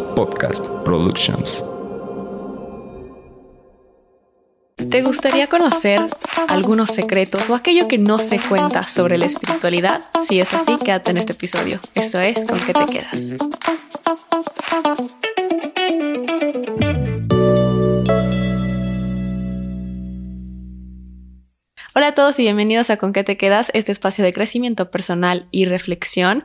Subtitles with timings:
[0.00, 1.62] Podcast Productions.
[4.90, 6.00] ¿Te gustaría conocer
[6.48, 10.02] algunos secretos o aquello que no se cuenta sobre la espiritualidad?
[10.26, 11.78] Si es así, quédate en este episodio.
[11.94, 13.28] Esto es ¿Con qué te quedas?
[21.94, 25.46] Hola a todos y bienvenidos a Con qué te quedas, este espacio de crecimiento personal
[25.50, 26.44] y reflexión.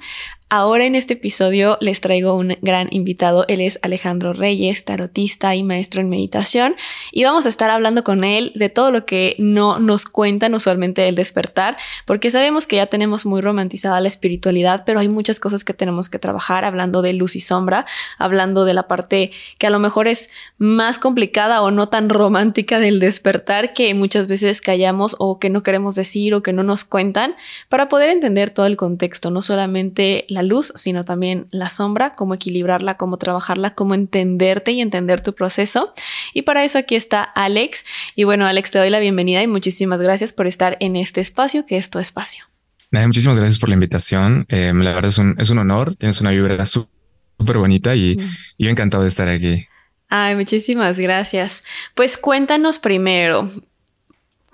[0.50, 3.44] Ahora en este episodio les traigo un gran invitado.
[3.50, 6.78] Él es Alejandro Reyes, tarotista y maestro en meditación.
[7.12, 11.06] Y vamos a estar hablando con él de todo lo que no nos cuentan usualmente
[11.10, 11.76] el despertar,
[12.06, 16.08] porque sabemos que ya tenemos muy romantizada la espiritualidad, pero hay muchas cosas que tenemos
[16.08, 17.86] que trabajar, hablando de luz y sombra,
[18.18, 22.80] hablando de la parte que a lo mejor es más complicada o no tan romántica
[22.80, 26.86] del despertar que muchas veces callamos o que no queremos decir o que no nos
[26.86, 27.36] cuentan,
[27.68, 32.34] para poder entender todo el contexto, no solamente la luz, sino también la sombra, cómo
[32.34, 35.94] equilibrarla, cómo trabajarla, cómo entenderte y entender tu proceso.
[36.34, 37.86] Y para eso aquí está Alex.
[38.16, 41.66] Y bueno, Alex, te doy la bienvenida y muchísimas gracias por estar en este espacio,
[41.66, 42.46] que es tu espacio.
[42.92, 44.46] Muchísimas gracias por la invitación.
[44.50, 45.96] Eh, la verdad es un, es un honor.
[45.96, 48.18] Tienes una vibra súper bonita y,
[48.58, 49.66] y yo encantado de estar aquí.
[50.10, 51.64] Ay, muchísimas gracias.
[51.94, 53.52] Pues cuéntanos primero,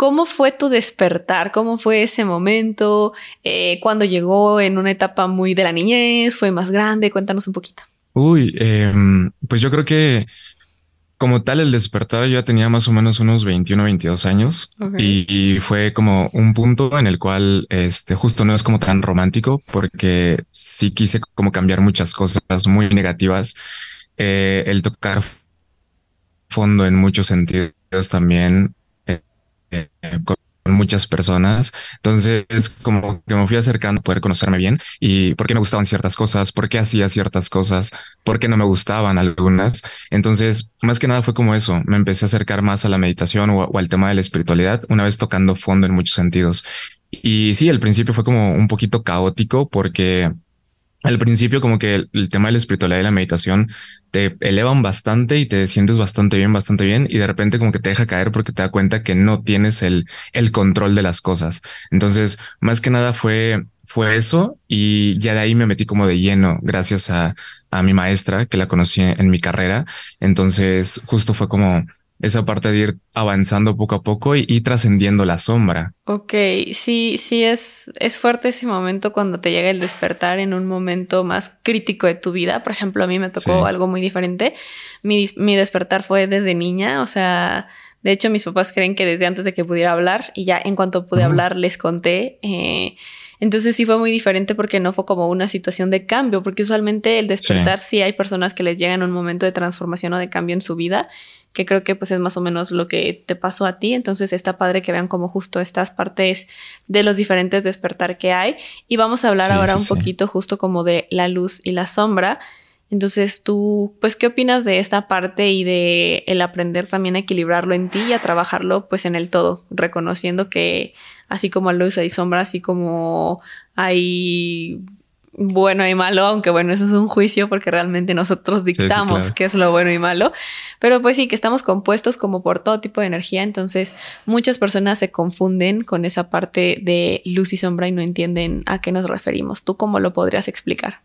[0.04, 1.54] ¿Cómo fue tu despertar?
[1.54, 3.14] ¿Cómo fue ese momento?
[3.42, 6.36] Eh, ¿Cuándo llegó en una etapa muy de la niñez?
[6.36, 7.10] ¿Fue más grande?
[7.10, 7.84] Cuéntanos un poquito.
[8.12, 10.26] Uy, em, pues yo creo que
[11.18, 15.60] como tal el despertar yo ya tenía más o menos unos 21, 22 años y,
[15.62, 20.44] fue como un punto en el cual este justo no es como tan romántico porque
[20.50, 23.56] sí quise como cambiar muchas cosas muy negativas.
[24.18, 25.24] Eh, el tocar
[26.50, 27.74] fondo en muchos sentidos
[28.12, 28.76] también
[30.64, 31.72] con muchas personas.
[31.98, 35.86] Entonces, como que me fui acercando a poder conocerme bien y por qué me gustaban
[35.86, 37.92] ciertas cosas, por qué hacía ciertas cosas,
[38.24, 39.82] por qué no me gustaban algunas.
[40.10, 41.82] Entonces, más que nada fue como eso.
[41.86, 45.04] Me empecé a acercar más a la meditación o, al tema de la espiritualidad, una
[45.04, 46.64] vez tocando fondo en muchos sentidos.
[47.12, 50.32] Y sí, al principio fue como un poquito caótico porque
[51.04, 53.72] al principio como que el, tema de la espiritualidad y la meditación
[54.12, 57.80] te elevan bastante y te sientes bastante bien, bastante bien y de repente como que
[57.80, 61.22] te deja caer porque te da cuenta que no tienes el, el control de las
[61.22, 61.62] cosas.
[61.92, 66.20] Entonces, más que nada fue, fue eso y ya de ahí me metí como de
[66.20, 67.36] lleno gracias a,
[67.70, 69.86] a mi maestra que la conocí en mi carrera.
[70.20, 71.86] Entonces, justo fue como
[72.20, 75.94] esa parte de ir avanzando poco a poco y, trascendiendo la sombra.
[76.06, 76.34] Ok,
[76.74, 81.24] sí, sí es, es fuerte ese momento cuando te llega el despertar en un momento
[81.24, 82.64] más crítico de tu vida.
[82.64, 84.54] Por ejemplo, a mí me tocó algo muy diferente.
[85.02, 87.68] Mi, mi despertar fue desde niña, o sea,
[88.04, 90.76] de hecho mis papás creen que desde antes de que pudiera hablar y ya en
[90.76, 92.40] cuanto pude hablar les conté.
[92.42, 92.96] Eh,
[93.40, 97.20] entonces sí fue muy diferente porque no fue como una situación de cambio, porque usualmente
[97.20, 100.54] el despertar sí, hay personas que les llegan un momento de transformación o de cambio
[100.54, 101.10] en su vida
[101.54, 103.94] que creo que pues es más o menos lo que te pasó a ti.
[103.94, 106.48] Entonces está padre que vean como justo estas partes
[106.88, 108.56] de los diferentes despertar que hay.
[108.88, 112.40] Y vamos a hablar ahora un poquito justo como de la luz y la sombra.
[112.90, 117.74] Entonces tú, pues, ¿qué opinas de esta parte y de el aprender también a equilibrarlo
[117.74, 120.94] en ti y a trabajarlo pues en el todo, reconociendo que
[121.28, 123.40] así como luz hay sombra, así como
[123.76, 124.80] hay
[125.36, 129.56] bueno y malo, aunque bueno, eso es un juicio porque realmente nosotros dictamos qué es
[129.56, 130.32] lo bueno y malo,
[130.80, 133.96] pero pues sí, que estamos compuestos como por todo tipo de energía, entonces
[134.26, 138.82] muchas personas se confunden con esa parte de luz y sombra y no entienden a
[138.82, 139.64] qué nos referimos.
[139.64, 141.02] ¿Tú cómo lo podrías explicar?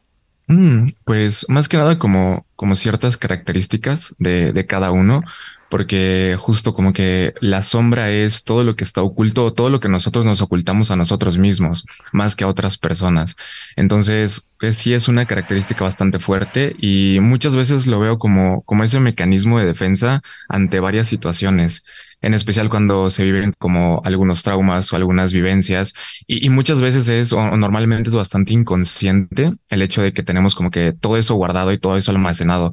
[0.47, 5.23] Mm, pues más que nada como, como ciertas características de, de cada uno
[5.69, 9.89] porque justo como que la sombra es todo lo que está oculto, todo lo que
[9.89, 13.37] nosotros nos ocultamos a nosotros mismos, más que a otras personas.
[13.77, 18.85] Entonces, pues sí es una característica bastante fuerte y muchas veces lo veo como, como
[18.85, 21.85] ese mecanismo de defensa ante varias situaciones
[22.21, 25.95] en especial cuando se viven como algunos traumas o algunas vivencias.
[26.27, 30.71] Y, muchas veces es, o normalmente es bastante inconsciente el hecho de que tenemos como
[30.71, 32.73] que todo eso guardado y todo eso almacenado.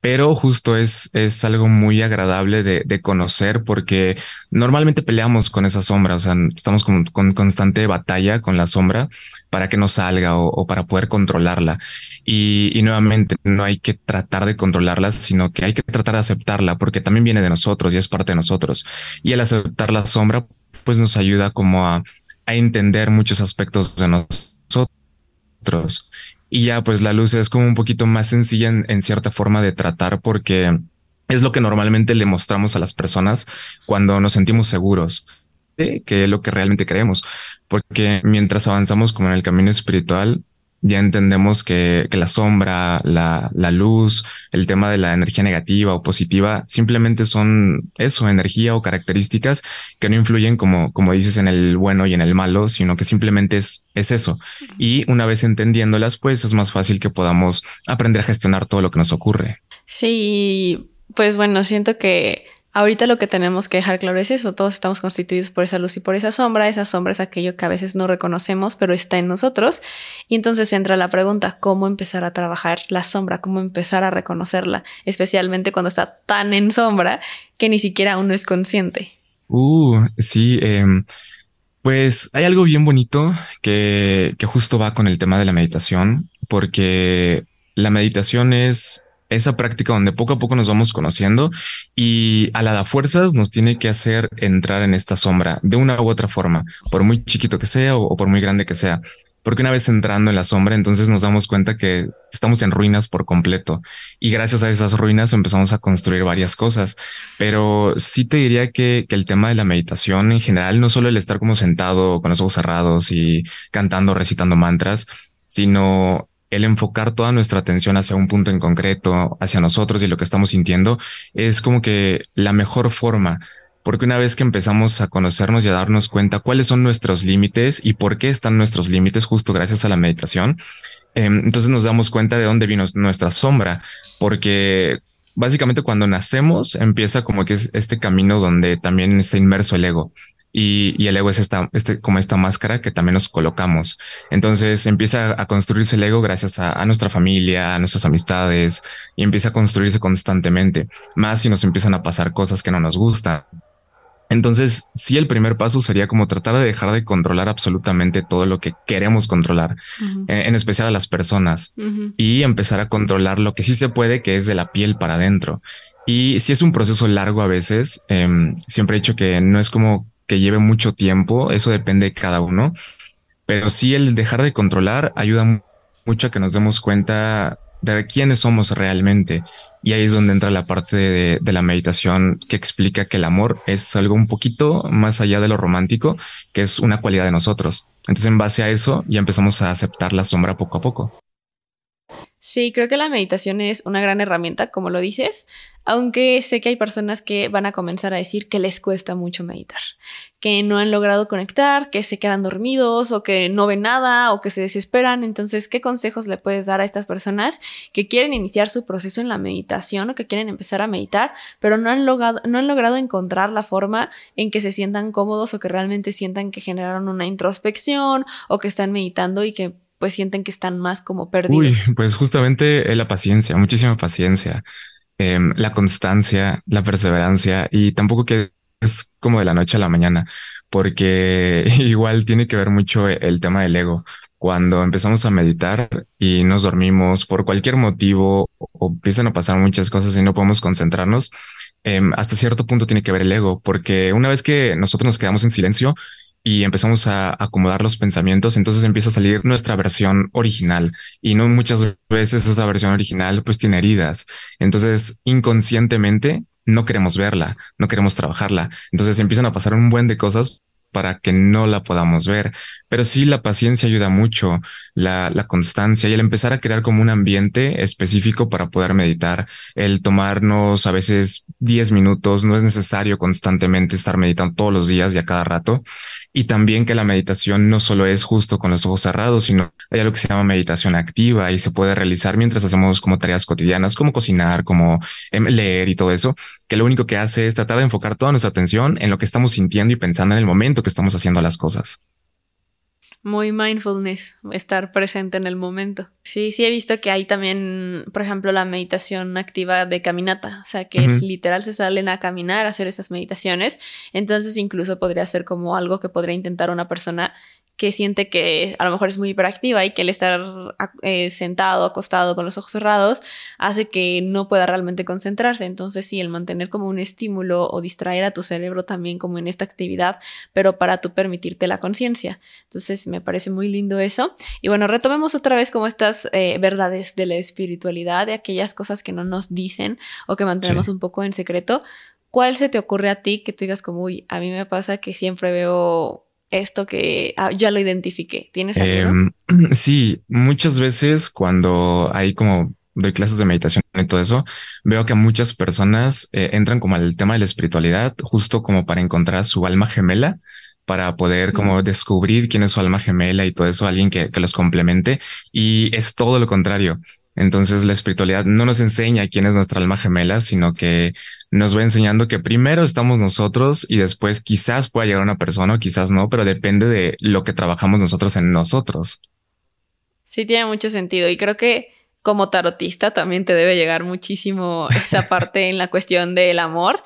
[0.00, 4.16] Pero justo es, es algo muy agradable de, de conocer porque
[4.50, 9.08] normalmente peleamos con esa sombra, o sea, estamos con, con constante batalla con la sombra
[9.52, 11.78] para que no salga o, para poder controlarla.
[12.24, 16.78] Y, nuevamente, no hay que tratar de controlarla, sino que hay que tratar de aceptarla
[16.78, 18.86] porque también viene de nosotros y es parte de nosotros.
[19.22, 20.42] Y el aceptar la sombra,
[20.84, 22.02] pues nos ayuda como a,
[22.46, 26.10] entender muchos aspectos de nosotros.
[26.48, 29.72] Y ya, pues la luz es como un poquito más sencilla en, cierta forma de
[29.72, 30.78] tratar porque
[31.28, 33.46] es lo que normalmente le mostramos a las personas
[33.84, 35.26] cuando nos sentimos seguros
[35.76, 37.24] que es lo que realmente creemos.
[37.68, 40.42] Porque mientras avanzamos como en el camino espiritual,
[40.82, 45.94] ya entendemos que, que la sombra, la, la, luz, el tema de la energía negativa
[45.94, 49.62] o positiva, simplemente son eso, energía o características
[50.00, 53.04] que no influyen como, como dices en el bueno y en el malo, sino que
[53.04, 54.40] simplemente es, es eso.
[54.76, 58.90] Y una vez entendiéndolas, pues es más fácil que podamos aprender a gestionar todo lo
[58.90, 59.62] que nos ocurre.
[59.86, 64.72] Sí, pues bueno, siento que Ahorita lo que tenemos que dejar claro es eso, todos
[64.72, 67.68] estamos constituidos por esa luz y por esa sombra, esa sombra es aquello que a
[67.68, 69.82] veces no reconocemos, pero está en nosotros,
[70.26, 73.42] y entonces entra la pregunta, ¿cómo empezar a trabajar la sombra?
[73.42, 74.84] ¿Cómo empezar a reconocerla?
[75.04, 77.20] Especialmente cuando está tan en sombra
[77.58, 79.12] que ni siquiera uno es consciente.
[79.48, 81.04] Uh, sí, em,
[81.82, 86.30] pues hay algo bien bonito que, que justo va con el tema de la meditación,
[86.48, 87.44] porque
[87.74, 89.01] la meditación es
[89.34, 91.50] esa práctica donde poco a poco nos vamos conociendo
[91.94, 96.00] y a la da fuerzas nos tiene que hacer entrar en esta sombra de una
[96.00, 99.00] u otra forma, por muy chiquito que sea o, por muy grande que sea.
[99.42, 103.08] Porque una vez entrando en la sombra, entonces nos damos cuenta que estamos en ruinas
[103.08, 103.82] por completo
[104.20, 106.96] y gracias a esas ruinas empezamos a construir varias cosas.
[107.38, 111.08] Pero sí te diría que, que el tema de la meditación en general, no solo
[111.08, 113.42] el estar como sentado con los ojos cerrados y
[113.72, 115.06] cantando, recitando mantras,
[115.44, 120.18] sino el enfocar toda nuestra atención hacia un punto en concreto, hacia nosotros y lo
[120.18, 120.98] que estamos sintiendo,
[121.32, 123.40] es como que la mejor forma,
[123.82, 127.80] porque una vez que empezamos a conocernos y a darnos cuenta cuáles son nuestros límites
[127.82, 130.58] y por qué están nuestros límites justo gracias a la meditación,
[131.14, 133.82] em, entonces nos damos cuenta de dónde vino nuestra sombra,
[134.18, 134.98] porque
[135.34, 140.12] básicamente cuando nacemos empieza como que es este camino donde también está inmerso el ego.
[140.52, 143.98] Y, el ego es esta, este, como esta máscara que también nos colocamos.
[144.30, 148.82] Entonces empieza a construirse el ego gracias a, nuestra familia, a nuestras amistades
[149.16, 152.96] y empieza a construirse constantemente, más si nos empiezan a pasar cosas que no nos
[152.96, 153.44] gustan.
[154.28, 158.60] Entonces, sí, el primer paso sería como tratar de dejar de controlar absolutamente todo lo
[158.60, 159.76] que queremos controlar,
[160.26, 161.74] en, especial a las personas,
[162.16, 165.14] y empezar a controlar lo que sí se puede, que es de la piel para
[165.14, 165.60] adentro.
[166.06, 169.70] Y si es un proceso largo a veces, em, siempre he dicho que no es
[169.70, 172.72] como que lleve mucho tiempo, eso depende de cada uno,
[173.46, 175.62] pero sí el dejar de controlar ayuda
[176.04, 179.42] mucho a que nos demos cuenta de quiénes somos realmente.
[179.82, 183.24] Y ahí es donde entra la parte de, de, la meditación que explica que el
[183.24, 186.16] amor es algo un poquito más allá de lo romántico,
[186.52, 187.86] que es una cualidad de nosotros.
[188.02, 191.12] Entonces, en base a eso, ya empezamos a aceptar la sombra poco a poco.
[192.52, 195.46] Sí, creo que la meditación es una gran herramienta, como lo dices,
[195.86, 199.42] aunque sé que hay personas que van a comenzar a decir que les cuesta mucho
[199.42, 199.80] meditar,
[200.38, 204.42] que no han logrado conectar, que se quedan dormidos o que no ven nada o
[204.42, 205.24] que se desesperan.
[205.24, 207.58] Entonces, ¿qué consejos le puedes dar a estas personas
[207.94, 211.78] que quieren iniciar su proceso en la meditación o que quieren empezar a meditar, pero
[211.78, 215.58] no han logrado, no han logrado encontrar la forma en que se sientan cómodos o
[215.58, 219.72] que realmente sientan que generaron una introspección o que están meditando y que
[220.02, 221.86] pues sienten que están más como perdidos.
[221.86, 224.64] Uy, pues justamente la paciencia, muchísima paciencia,
[225.16, 228.50] em, la constancia, la perseverancia y tampoco que
[228.80, 230.26] es como de la noche a la mañana,
[230.70, 234.04] porque igual tiene que ver mucho el tema del ego.
[234.38, 235.88] Cuando empezamos a meditar
[236.18, 240.60] y nos dormimos por cualquier motivo o empiezan a pasar muchas cosas y no podemos
[240.60, 241.30] concentrarnos,
[241.84, 245.18] em, hasta cierto punto tiene que ver el ego, porque una vez que nosotros nos
[245.20, 245.94] quedamos en silencio,
[246.44, 251.48] y empezamos a acomodar los pensamientos, entonces empieza a salir nuestra versión original y no
[251.48, 254.26] muchas veces esa versión original pues tiene heridas.
[254.58, 258.70] Entonces inconscientemente no queremos verla, no queremos trabajarla.
[258.92, 262.52] Entonces empiezan a pasar un buen de cosas para que no la podamos ver.
[262.88, 264.60] Pero sí, la paciencia ayuda mucho,
[264.94, 269.48] la, la, constancia y el empezar a crear como un ambiente específico para poder meditar,
[269.74, 275.14] el tomarnos a veces 10 minutos, no es necesario constantemente estar meditando todos los días
[275.14, 275.82] y a cada rato.
[276.34, 280.00] Y también que la meditación no solo es justo con los ojos cerrados, sino hay
[280.00, 283.94] algo que se llama meditación activa y se puede realizar mientras hacemos como tareas cotidianas,
[283.94, 286.34] como cocinar, como em, leer y todo eso,
[286.68, 289.26] que lo único que hace es tratar de enfocar toda nuestra atención en lo que
[289.26, 292.00] estamos sintiendo y pensando en el momento que estamos haciendo las cosas
[293.22, 296.08] muy mindfulness, estar presente en el momento.
[296.22, 300.66] Sí, sí he visto que hay también, por ejemplo, la meditación activa de caminata, o
[300.66, 303.78] sea, que es literal se salen a caminar, a hacer esas meditaciones,
[304.12, 307.32] entonces incluso podría ser como algo que podría intentar una persona
[307.76, 310.40] que siente que a lo mejor es muy hiperactiva y que el estar
[311.02, 313.22] eh, sentado, acostado con los ojos cerrados,
[313.58, 315.64] hace que no pueda realmente concentrarse.
[315.64, 319.48] Entonces, sí, el mantener como un estímulo o distraer a tu cerebro también como en
[319.48, 320.18] esta actividad,
[320.52, 322.40] pero para tú permitirte la conciencia.
[322.64, 324.36] Entonces, me parece muy lindo eso.
[324.60, 329.02] Y bueno, retomemos otra vez como estas eh, verdades de la espiritualidad, de aquellas cosas
[329.02, 331.80] que no nos dicen o que mantenemos un poco en secreto.
[332.30, 334.98] ¿Cuál se te ocurre a ti que tú digas como, uy, a mí me pasa
[334.98, 338.50] que siempre veo esto que ah, ya lo identifiqué?
[338.52, 339.32] ¿Tienes alguno?
[339.48, 344.44] Em, sí, muchas veces cuando hay como doy clases de meditación y todo eso,
[344.84, 349.00] veo que muchas personas eh, entran como al tema de la espiritualidad justo como para
[349.00, 350.38] encontrar su alma gemela
[350.84, 354.40] para poder como descubrir quién es su alma gemela y todo eso, alguien que, que
[354.40, 355.20] los complemente.
[355.52, 357.00] Y es todo lo contrario.
[357.34, 361.14] Entonces la espiritualidad no nos enseña quién es nuestra alma gemela, sino que
[361.50, 365.78] nos va enseñando que primero estamos nosotros y después quizás pueda llegar una persona o
[365.78, 369.20] quizás no, pero depende de lo que trabajamos nosotros en nosotros.
[370.24, 371.88] Sí, tiene mucho sentido y creo que
[372.22, 377.02] como tarotista también te debe llegar muchísimo esa parte en la cuestión del amor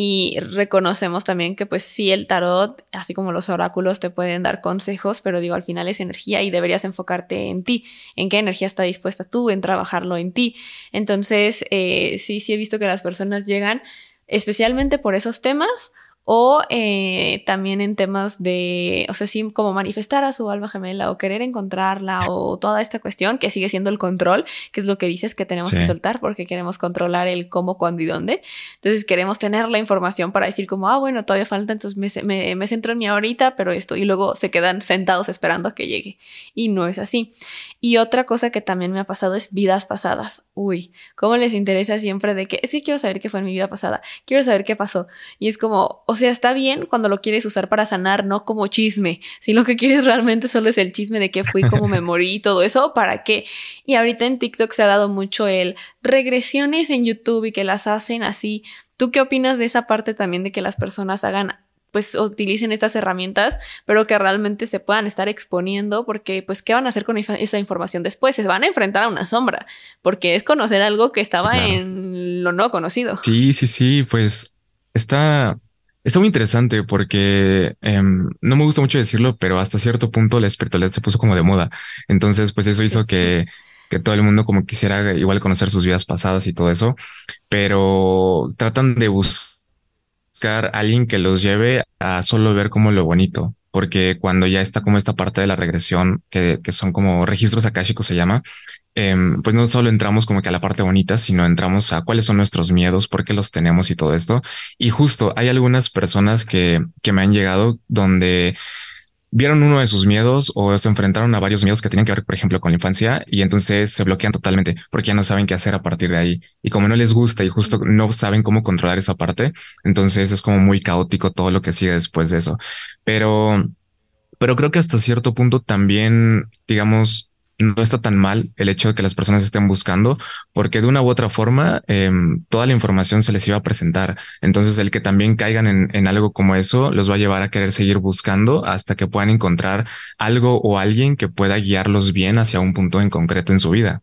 [0.00, 4.60] y reconocemos también que pues sí, el tarot, así como los oráculos, te pueden dar
[4.60, 8.68] consejos, pero digo, al final es energía y deberías enfocarte en ti, en qué energía
[8.68, 10.54] está dispuesta tú, en trabajarlo en ti.
[10.92, 13.82] Entonces, eh, sí, sí he visto que las personas llegan
[14.28, 15.92] especialmente por esos temas
[16.30, 21.10] o eh, también en temas de, o sea, sí, como manifestar a su alma gemela
[21.10, 24.98] o querer encontrarla o toda esta cuestión que sigue siendo el control, que es lo
[24.98, 28.42] que dices que tenemos que soltar porque queremos controlar el cómo, cuándo y dónde.
[28.74, 32.68] Entonces queremos tener la información para decir como, ah, bueno, todavía falta, entonces me, me,
[32.68, 36.18] centro en mi ahorita, pero esto, y luego se quedan sentados esperando a que llegue.
[36.54, 37.32] Y no es así.
[37.80, 40.42] Y otra cosa que también me ha pasado es vidas pasadas.
[40.52, 43.52] Uy, ¿cómo les interesa siempre de que es que quiero saber qué fue en mi
[43.52, 44.02] vida pasada?
[44.26, 45.06] Quiero saber qué pasó.
[45.38, 48.66] Y es como, o sea, está bien cuando lo quieres usar para sanar, no como
[48.66, 49.20] chisme.
[49.40, 52.34] Si lo que quieres realmente solo es el chisme de qué fui, cómo me morí
[52.34, 53.46] y todo eso, ¿para qué?
[53.86, 57.86] Y ahorita en TikTok se ha dado mucho el regresiones en YouTube y que las
[57.86, 58.62] hacen así.
[58.98, 61.54] ¿Tú qué opinas de esa parte también de que las personas hagan
[61.90, 66.86] pues utilicen estas herramientas, pero que realmente se puedan estar exponiendo, porque pues qué van
[66.86, 69.66] a hacer con esa información después, se van a enfrentar a una sombra,
[70.02, 73.16] porque es conocer algo que estaba en lo no conocido.
[73.16, 74.52] Sí, sí, sí, pues
[74.94, 75.58] está
[76.08, 80.46] Está muy interesante porque em, no me gusta mucho decirlo, pero hasta cierto punto la
[80.46, 81.68] espiritualidad se puso como de moda.
[82.08, 83.44] Entonces, pues eso hizo que,
[83.90, 86.96] que todo el mundo como quisiera igual conocer sus vidas pasadas y todo eso,
[87.50, 93.54] pero tratan de buscar a alguien que los lleve a solo ver como lo bonito,
[93.70, 97.66] porque cuando ya está como esta parte de la regresión, que, que son como registros
[97.66, 98.42] akáshicos se llama,
[98.94, 102.24] Em, pues no solo entramos como que a la parte bonita, sino entramos a cuáles
[102.24, 104.42] son nuestros miedos, por qué los tenemos y todo esto.
[104.76, 108.56] Y justo hay algunas personas que, que me han llegado donde
[109.30, 112.24] vieron uno de sus miedos o se enfrentaron a varios miedos que tenían que ver,
[112.24, 115.54] por ejemplo, con la infancia y entonces se bloquean totalmente porque ya no saben qué
[115.54, 116.40] hacer a partir de ahí.
[116.62, 119.52] Y como no les gusta y justo no saben cómo controlar esa parte,
[119.84, 122.58] entonces es como muy caótico todo lo que sigue después de eso.
[123.04, 123.64] Pero,
[124.38, 128.94] pero creo que hasta cierto punto también, digamos, no está tan mal el hecho de
[128.94, 130.18] que las personas estén buscando,
[130.52, 134.16] porque de una u otra forma em, toda la información se les iba a presentar.
[134.40, 137.50] Entonces el que también caigan en, en, algo como eso los va a llevar a
[137.50, 139.86] querer seguir buscando hasta que puedan encontrar
[140.18, 144.02] algo o alguien que pueda guiarlos bien hacia un punto en concreto en su vida.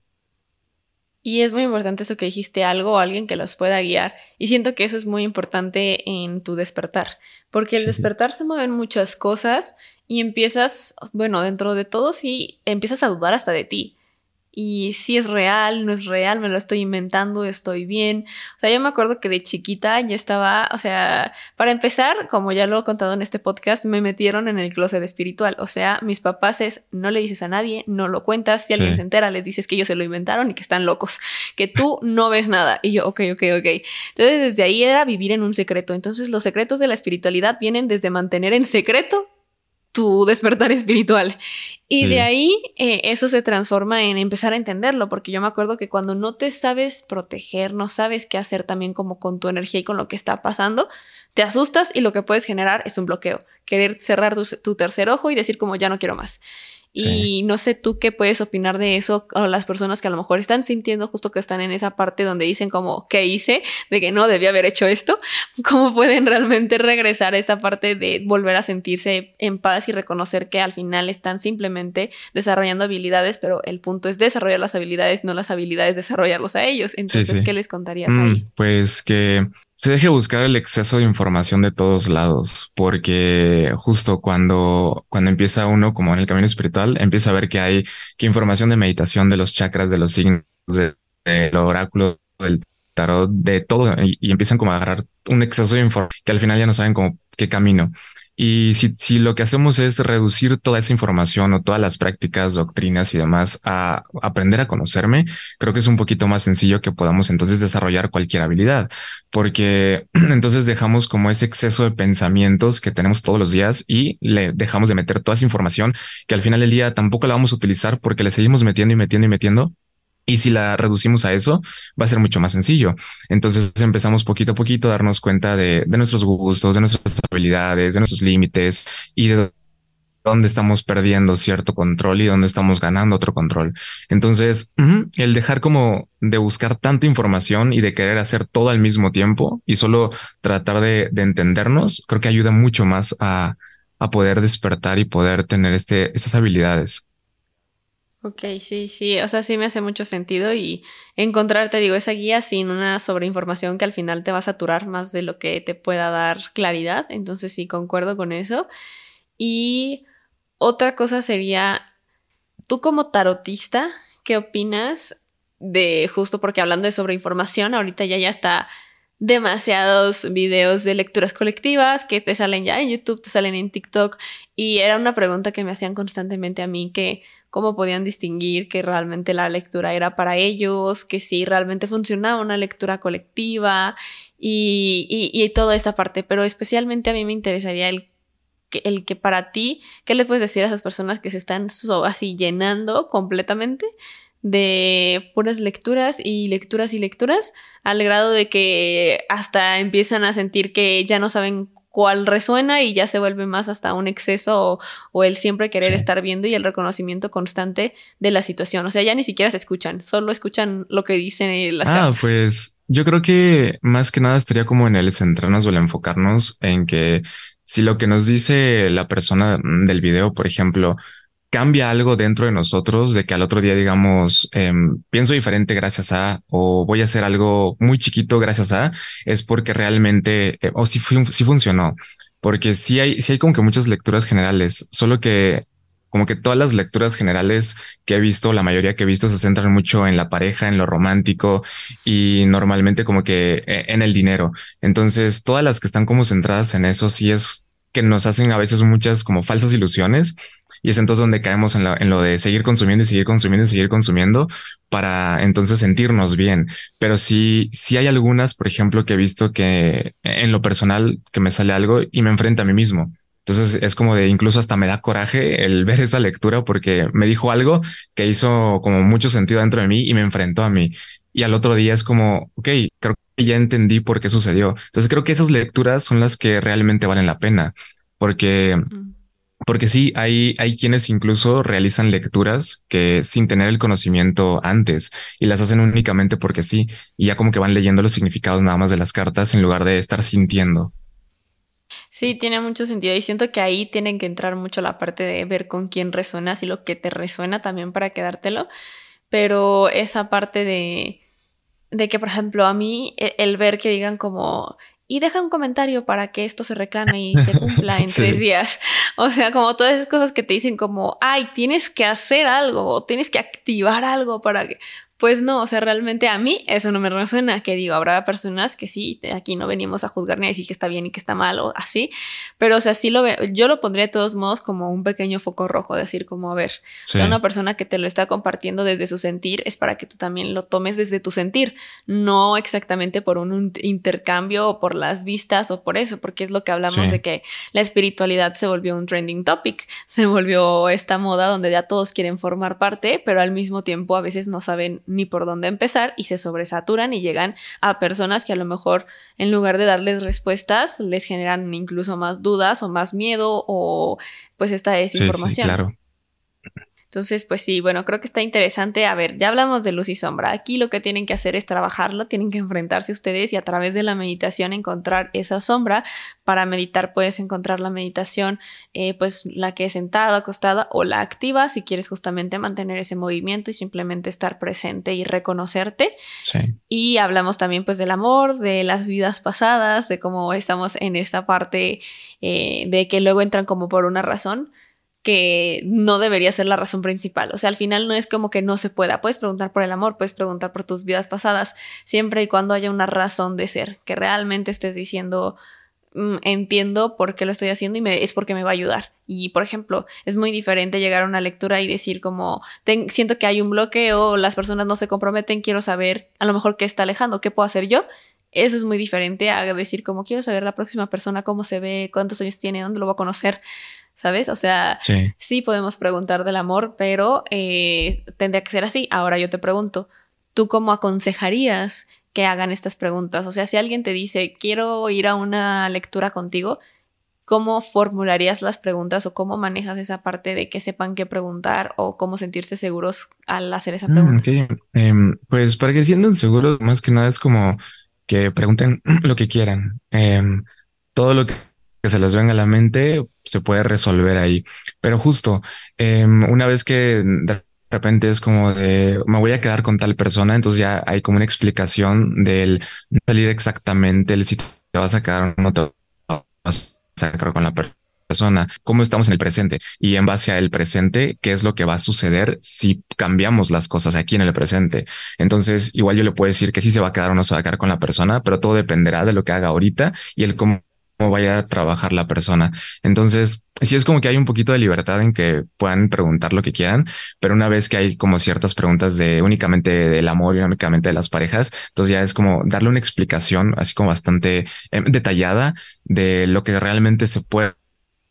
[1.27, 4.13] Y es muy importante eso que dijiste, algo o alguien que los pueda guiar.
[4.37, 7.17] Y siento que eso es muy importante en tu despertar,
[7.49, 9.75] porque el despertar se mueven muchas cosas
[10.07, 13.94] y empiezas, bueno, dentro de todo sí, empiezas a dudar hasta de ti
[14.55, 18.25] y si es real, no es real, me lo estoy inventando, estoy bien.
[18.55, 22.53] O sea, yo me acuerdo que de chiquita yo estaba, o sea, para empezar, como
[22.53, 25.57] ya lo he contado en este podcast, me metieron en el closet espiritual.
[25.59, 28.95] O sea, mis papás es, no le dices a nadie, no lo cuentas, si alguien
[28.95, 31.19] se entera, les dices que ellos se lo inventaron y que están locos,
[31.57, 32.79] que tú no ves nada.
[32.81, 33.65] Y yo, ok, ok, ok.
[34.15, 35.93] Entonces, desde ahí era vivir en un secreto.
[35.93, 39.34] Entonces, los secretos de la espiritualidad vienen desde mantener en secreto
[39.95, 41.37] tu despertar espiritual.
[41.87, 45.77] Y de ahí eh, eso se transforma en empezar a entenderlo, porque yo me acuerdo
[45.77, 49.79] que cuando no te sabes proteger, no sabes qué hacer también como con tu energía
[49.79, 50.89] y con lo que está pasando,
[51.33, 55.31] te asustas y lo que puedes generar es un bloqueo, querer cerrar tu tercer ojo
[55.31, 56.41] y decir como ya no quiero más.
[56.95, 60.17] Y no sé tú qué puedes opinar de eso o las personas que a lo
[60.17, 63.63] mejor están sintiendo justo que están en esa parte donde dicen como, ¿qué hice?
[63.89, 65.17] De que no debía haber hecho esto.
[65.63, 70.49] ¿Cómo pueden realmente regresar a esa parte de volver a sentirse en paz y reconocer
[70.49, 75.33] que al final están simplemente desarrollando habilidades, pero el punto es desarrollar las habilidades, no
[75.33, 76.93] las habilidades desarrollarlos a ellos?
[76.97, 78.45] Entonces, ¿qué les contarías mm, ahí?
[78.55, 85.05] Pues que se deje buscar el exceso de información de todos lados, porque justo cuando,
[85.09, 87.83] cuando empieza uno como en el camino espiritual, empieza a ver que hay
[88.17, 92.63] que información de meditación, de los chakras, de los signos, del de oráculo, del
[92.93, 96.57] tarot, de todo, y, empiezan como a agarrar un exceso de información que al final
[96.57, 97.91] ya no saben como qué camino.
[98.37, 102.53] Y si, si lo que hacemos es reducir toda esa información o todas las prácticas,
[102.53, 105.25] doctrinas y demás a aprender a conocerme,
[105.57, 108.89] creo que es un poquito más sencillo que podamos entonces desarrollar cualquier habilidad,
[109.31, 114.51] porque entonces dejamos como ese exceso de pensamientos que tenemos todos los días y le
[114.53, 115.93] dejamos de meter toda esa información
[116.27, 118.97] que al final del día tampoco la vamos a utilizar porque le seguimos metiendo y
[118.97, 119.73] metiendo y metiendo
[120.25, 121.61] y si la reducimos a eso,
[121.99, 122.95] va a ser mucho más sencillo.
[123.29, 127.99] Entonces empezamos poquito a poquito a darnos cuenta de, nuestros gustos, de nuestras habilidades, de
[127.99, 129.51] nuestros límites y de
[130.23, 133.73] dónde estamos perdiendo cierto control y dónde estamos ganando otro control.
[134.09, 134.71] Entonces,
[135.17, 139.61] el dejar como de buscar tanta información y de querer hacer todo al mismo tiempo
[139.67, 140.09] y solo
[140.41, 143.55] tratar de, de entendernos, creo que ayuda mucho más a,
[143.99, 147.05] a poder despertar y poder tener este, estas habilidades.
[148.25, 150.83] Ok, sí, sí, o sea, sí me hace mucho sentido y
[151.15, 155.11] encontrarte, digo, esa guía sin una sobreinformación que al final te va a saturar más
[155.11, 158.67] de lo que te pueda dar claridad, entonces sí, concuerdo con eso.
[159.37, 160.05] Y
[160.57, 161.93] otra cosa sería,
[162.67, 163.91] tú como tarotista,
[164.23, 165.23] ¿qué opinas
[165.59, 168.67] de justo porque hablando de sobreinformación, ahorita ya ya está
[169.19, 174.17] demasiados videos de lecturas colectivas que te salen ya en YouTube, te salen en TikTok
[174.55, 177.23] y era una pregunta que me hacían constantemente a mí que
[177.55, 182.57] cómo podían distinguir que realmente la lectura era para ellos, que si realmente funcionaba una
[182.57, 183.95] lectura colectiva
[184.37, 188.09] y, y, toda esa parte, pero especialmente a mí me interesaría el
[188.69, 191.67] que, el que para ti, ¿qué le puedes decir a esas personas que se están
[192.03, 193.85] así llenando completamente
[194.41, 200.73] de puras lecturas y lecturas y lecturas, al grado de que hasta empiezan a sentir
[200.73, 204.79] que ya no saben cuál resuena y ya se vuelve más hasta un exceso
[205.13, 208.85] o, el siempre querer estar viendo y el reconocimiento constante de la situación.
[208.85, 212.75] O sea, ya ni siquiera se escuchan, solo escuchan lo que dicen las Ah, pues
[212.87, 216.85] yo creo que más que nada estaría como en el centrarnos o el enfocarnos en
[216.85, 217.21] que
[217.63, 220.97] si lo que nos dice la persona del video, por ejemplo,
[221.55, 226.11] cambia algo dentro de nosotros, de que al otro día digamos, em, pienso diferente gracias
[226.11, 228.91] a, o voy a hacer algo muy chiquito gracias a,
[229.23, 231.95] es porque realmente, eh, o si, si funcionó,
[232.41, 235.63] porque sí hay, sí hay como que muchas lecturas generales, solo que
[236.09, 239.37] como que todas las lecturas generales que he visto, la mayoría que he visto se
[239.37, 241.63] centran mucho en la pareja, en lo romántico
[242.03, 244.51] y normalmente como que eh, en el dinero.
[244.81, 248.57] Entonces, todas las que están como centradas en eso, sí es que nos hacen a
[248.57, 250.35] veces muchas como falsas ilusiones
[250.81, 253.67] y es entonces donde caemos en, en, lo de seguir consumiendo y seguir consumiendo y
[253.67, 254.47] seguir consumiendo
[254.89, 256.67] para entonces sentirnos bien.
[256.99, 261.39] Pero sí, sí hay algunas, por ejemplo, que he visto que en lo personal que
[261.39, 263.11] me sale algo y me enfrenta a mí mismo.
[263.39, 267.27] Entonces es como de incluso hasta me da coraje el ver esa lectura porque me
[267.27, 267.81] dijo algo
[268.15, 270.91] que hizo como mucho sentido dentro de mí y me enfrentó a mí.
[271.31, 274.75] Y al otro día es como, ok, creo que ya entendí por qué sucedió.
[274.87, 277.73] Entonces creo que esas lecturas son las que realmente valen la pena
[278.17, 278.81] porque
[279.65, 285.45] porque sí, hay, hay quienes incluso realizan lecturas que sin tener el conocimiento antes y
[285.45, 286.87] las hacen únicamente porque sí,
[287.17, 289.85] y ya como que van leyendo los significados nada más de las cartas en lugar
[289.85, 290.93] de estar sintiendo.
[292.09, 295.45] Sí, tiene mucho sentido y siento que ahí tienen que entrar mucho la parte de
[295.45, 298.67] ver con quién resuenas y lo que te resuena también para quedártelo,
[299.29, 301.21] pero esa parte de,
[301.91, 305.49] de que, por ejemplo, a mí e, el ver que digan como y deja un
[305.49, 308.79] comentario para que esto se reclame y se cumpla en tres días.
[309.17, 312.85] O sea, como todas esas cosas que te dicen como, ay, tienes que hacer algo
[312.85, 314.77] o tienes que activar algo para que,
[315.17, 318.75] pues no, o sea, realmente a mí eso no me resuena, que digo, habrá personas
[318.75, 321.21] que sí, aquí no venimos a juzgar ni a decir que está bien y que
[321.21, 322.09] está mal o así,
[322.57, 325.39] pero o sea, sí lo veo, yo lo pondría de todos modos como un pequeño
[325.39, 326.81] foco rojo, decir como, a ver,
[327.13, 330.53] una persona que te lo está compartiendo desde su sentir es para que tú también
[330.53, 331.75] lo tomes desde tu sentir,
[332.05, 336.65] no exactamente por un intercambio o por las vistas o por eso, porque es lo
[336.65, 341.47] que hablamos de que la espiritualidad se volvió un trending topic, se volvió esta moda
[341.47, 345.25] donde ya todos quieren formar parte, pero al mismo tiempo a veces no saben ni
[345.25, 349.05] por dónde empezar y se sobresaturan y llegan a personas que a lo mejor
[349.37, 354.17] en lugar de darles respuestas les generan incluso más dudas o más miedo o
[354.57, 355.67] pues esta desinformación.
[355.67, 355.95] claro.
[357.05, 359.05] Entonces, pues sí, bueno, creo que está interesante.
[359.05, 360.51] A ver, ya hablamos de luz y sombra.
[360.51, 363.93] Aquí lo que tienen que hacer es trabajarlo, tienen que enfrentarse ustedes y a través
[363.93, 366.03] de la meditación encontrar esa sombra.
[366.43, 368.59] Para meditar puedes encontrar la meditación,
[368.93, 373.15] eh, pues la que es sentada, acostada o la activa si quieres justamente mantener ese
[373.15, 376.11] movimiento y simplemente estar presente y reconocerte.
[376.43, 376.75] Sí.
[376.89, 381.45] Y hablamos también pues del amor, de las vidas pasadas, de cómo estamos en esa
[381.45, 382.01] parte
[382.41, 384.73] eh, de que luego entran como por una razón
[385.25, 387.49] que no debería ser la razón principal.
[387.51, 389.21] O sea, al final no es como que no se pueda.
[389.21, 392.91] Puedes preguntar por el amor, puedes preguntar por tus vidas pasadas, siempre y cuando haya
[392.91, 395.57] una razón de ser, que realmente estés diciendo,
[396.13, 399.13] mm, entiendo por qué lo estoy haciendo y me, es porque me va a ayudar.
[399.25, 402.61] Y por ejemplo, es muy diferente llegar a una lectura y decir como,
[403.07, 406.53] siento que hay un bloque o las personas no se comprometen, quiero saber a lo
[406.53, 408.01] mejor qué está alejando, qué puedo hacer yo.
[408.51, 412.11] Eso es muy diferente a decir como, quiero saber la próxima persona cómo se ve,
[412.13, 413.57] cuántos años tiene, dónde lo va a conocer.
[414.15, 414.49] ¿Sabes?
[414.49, 414.99] O sea,
[415.37, 419.07] sí, podemos preguntar del amor, pero eh, tendría que ser así.
[419.11, 420.09] Ahora yo te pregunto,
[420.53, 423.45] ¿tú cómo aconsejarías que hagan estas preguntas?
[423.45, 426.79] O sea, si alguien te dice, quiero ir a una lectura contigo,
[427.43, 432.17] ¿cómo formularías las preguntas o cómo manejas esa parte de que sepan qué preguntar o
[432.17, 434.49] cómo sentirse seguros al hacer esa pregunta?
[434.49, 437.77] Mm, em, pues para que sientan seguros, más que nada es como
[438.25, 439.99] que pregunten lo que quieran.
[440.09, 440.63] Em,
[441.13, 441.53] todo lo que
[442.05, 444.63] que se les venga a la mente se puede resolver ahí.
[445.01, 445.63] Pero justo
[445.97, 450.15] em, una vez que de repente es como de me voy a quedar con tal
[450.15, 452.83] persona, entonces ya hay como una explicación del
[453.25, 455.91] salir exactamente el si te vas a quedar o no te
[456.63, 457.73] vas a quedar con la
[458.27, 461.85] persona, cómo estamos en el presente y en base al presente, qué es lo que
[461.85, 465.05] va a suceder si cambiamos las cosas aquí en el presente.
[465.39, 467.55] Entonces, igual yo le puedo decir que sí se va a quedar o no se
[467.55, 470.43] va a quedar con la persona, pero todo dependerá de lo que haga ahorita y
[470.43, 470.84] el cómo
[471.17, 472.71] cómo vaya a trabajar la persona.
[473.03, 476.61] Entonces, sí es como que hay un poquito de libertad en que puedan preguntar lo
[476.61, 477.05] que quieran,
[477.39, 481.13] pero una vez que hay como ciertas preguntas de únicamente del amor y únicamente de
[481.13, 485.73] las parejas, entonces ya es como darle una explicación así como bastante eh, detallada
[486.03, 487.73] de lo que realmente se puede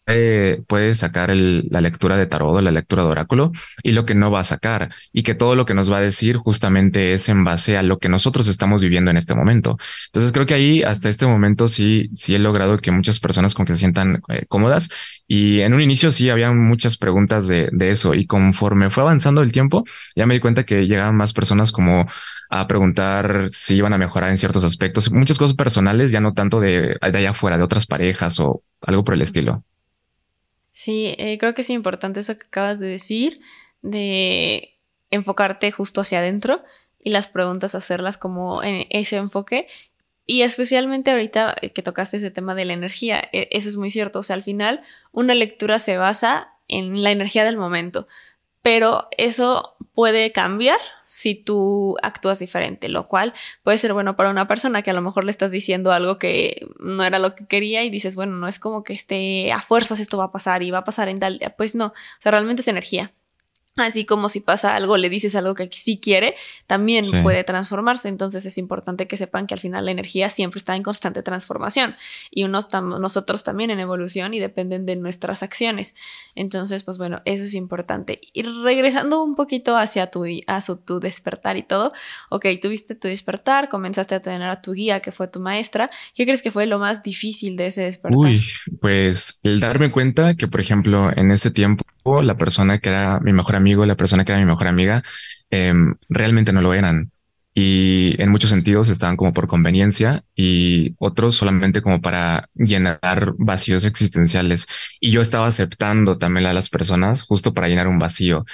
[0.07, 4.41] puede sacar la lectura de tarot, la lectura de oráculo y lo que no va
[4.41, 7.77] a sacar y que todo lo que nos va a decir justamente es en base
[7.77, 9.79] a lo que nosotros estamos viviendo en este momento.
[10.07, 13.65] Entonces creo que ahí hasta este momento sí, sí he logrado que muchas personas con
[13.65, 14.91] que se sientan eh, cómodas
[15.27, 19.43] y en un inicio sí había muchas preguntas de, de eso y conforme fue avanzando
[19.43, 22.07] el tiempo ya me di cuenta que llegaban más personas como
[22.51, 26.61] a preguntar si iban a mejorar en ciertos aspectos, muchas cosas personales, ya no tanto
[26.61, 29.65] de, de allá afuera, de otras parejas o algo por el estilo.
[30.75, 33.41] Sí, eh, creo que es importante eso que acabas de decir,
[33.83, 34.77] de
[35.13, 36.65] enfocarte justo hacia adentro
[36.99, 39.69] y las preguntas hacerlas como en ese enfoque.
[40.27, 44.19] Y especialmente ahorita que tocaste ese tema de la energía, e, eso es muy cierto.
[44.19, 44.83] O sea, al final
[45.13, 48.07] una lectura se basa en la energía del momento
[48.65, 54.49] pero eso puede cambiar si tú actúas diferente, lo cual puede ser bueno para una
[54.49, 57.85] persona que a lo mejor le estás diciendo algo que no era lo que quería
[57.85, 60.71] y dices, bueno, no es como que esté a fuerzas esto va a pasar y
[60.71, 63.13] va a pasar en tal, pues no, o sea, realmente es energía.
[63.77, 66.37] Así como si pasa algo, le dices algo que sí quiere,
[66.69, 68.09] también puede transformarse.
[68.09, 71.97] Entonces es importante que sepan que al final la energía siempre está en constante transformación
[72.31, 75.97] y unos nosotros también en evolución y dependen de nuestras acciones.
[76.37, 78.21] Entonces, pues bueno, eso es importante.
[78.33, 81.91] Y regresando un poquito hacia tu, a su, tu despertar y todo,
[82.31, 85.89] ok, tuviste tu despertar, comenzaste a tener a tu guía que fue tu maestra.
[86.15, 88.21] ¿Qué crees que fue lo más difícil de ese despertar?
[88.21, 88.45] Uy,
[88.81, 91.85] pues el darme cuenta que, por ejemplo, en ese tiempo
[92.23, 95.03] la persona que era mi mejor amigo, la persona que era mi mejor amiga,
[95.51, 97.11] em, realmente no lo eran.
[97.57, 103.85] Y en muchos sentidos estaban como por conveniencia y otros solamente como para llenar vacíos
[103.85, 104.67] existenciales.
[105.01, 108.45] Y yo estaba aceptando también a las personas justo para llenar un vacío.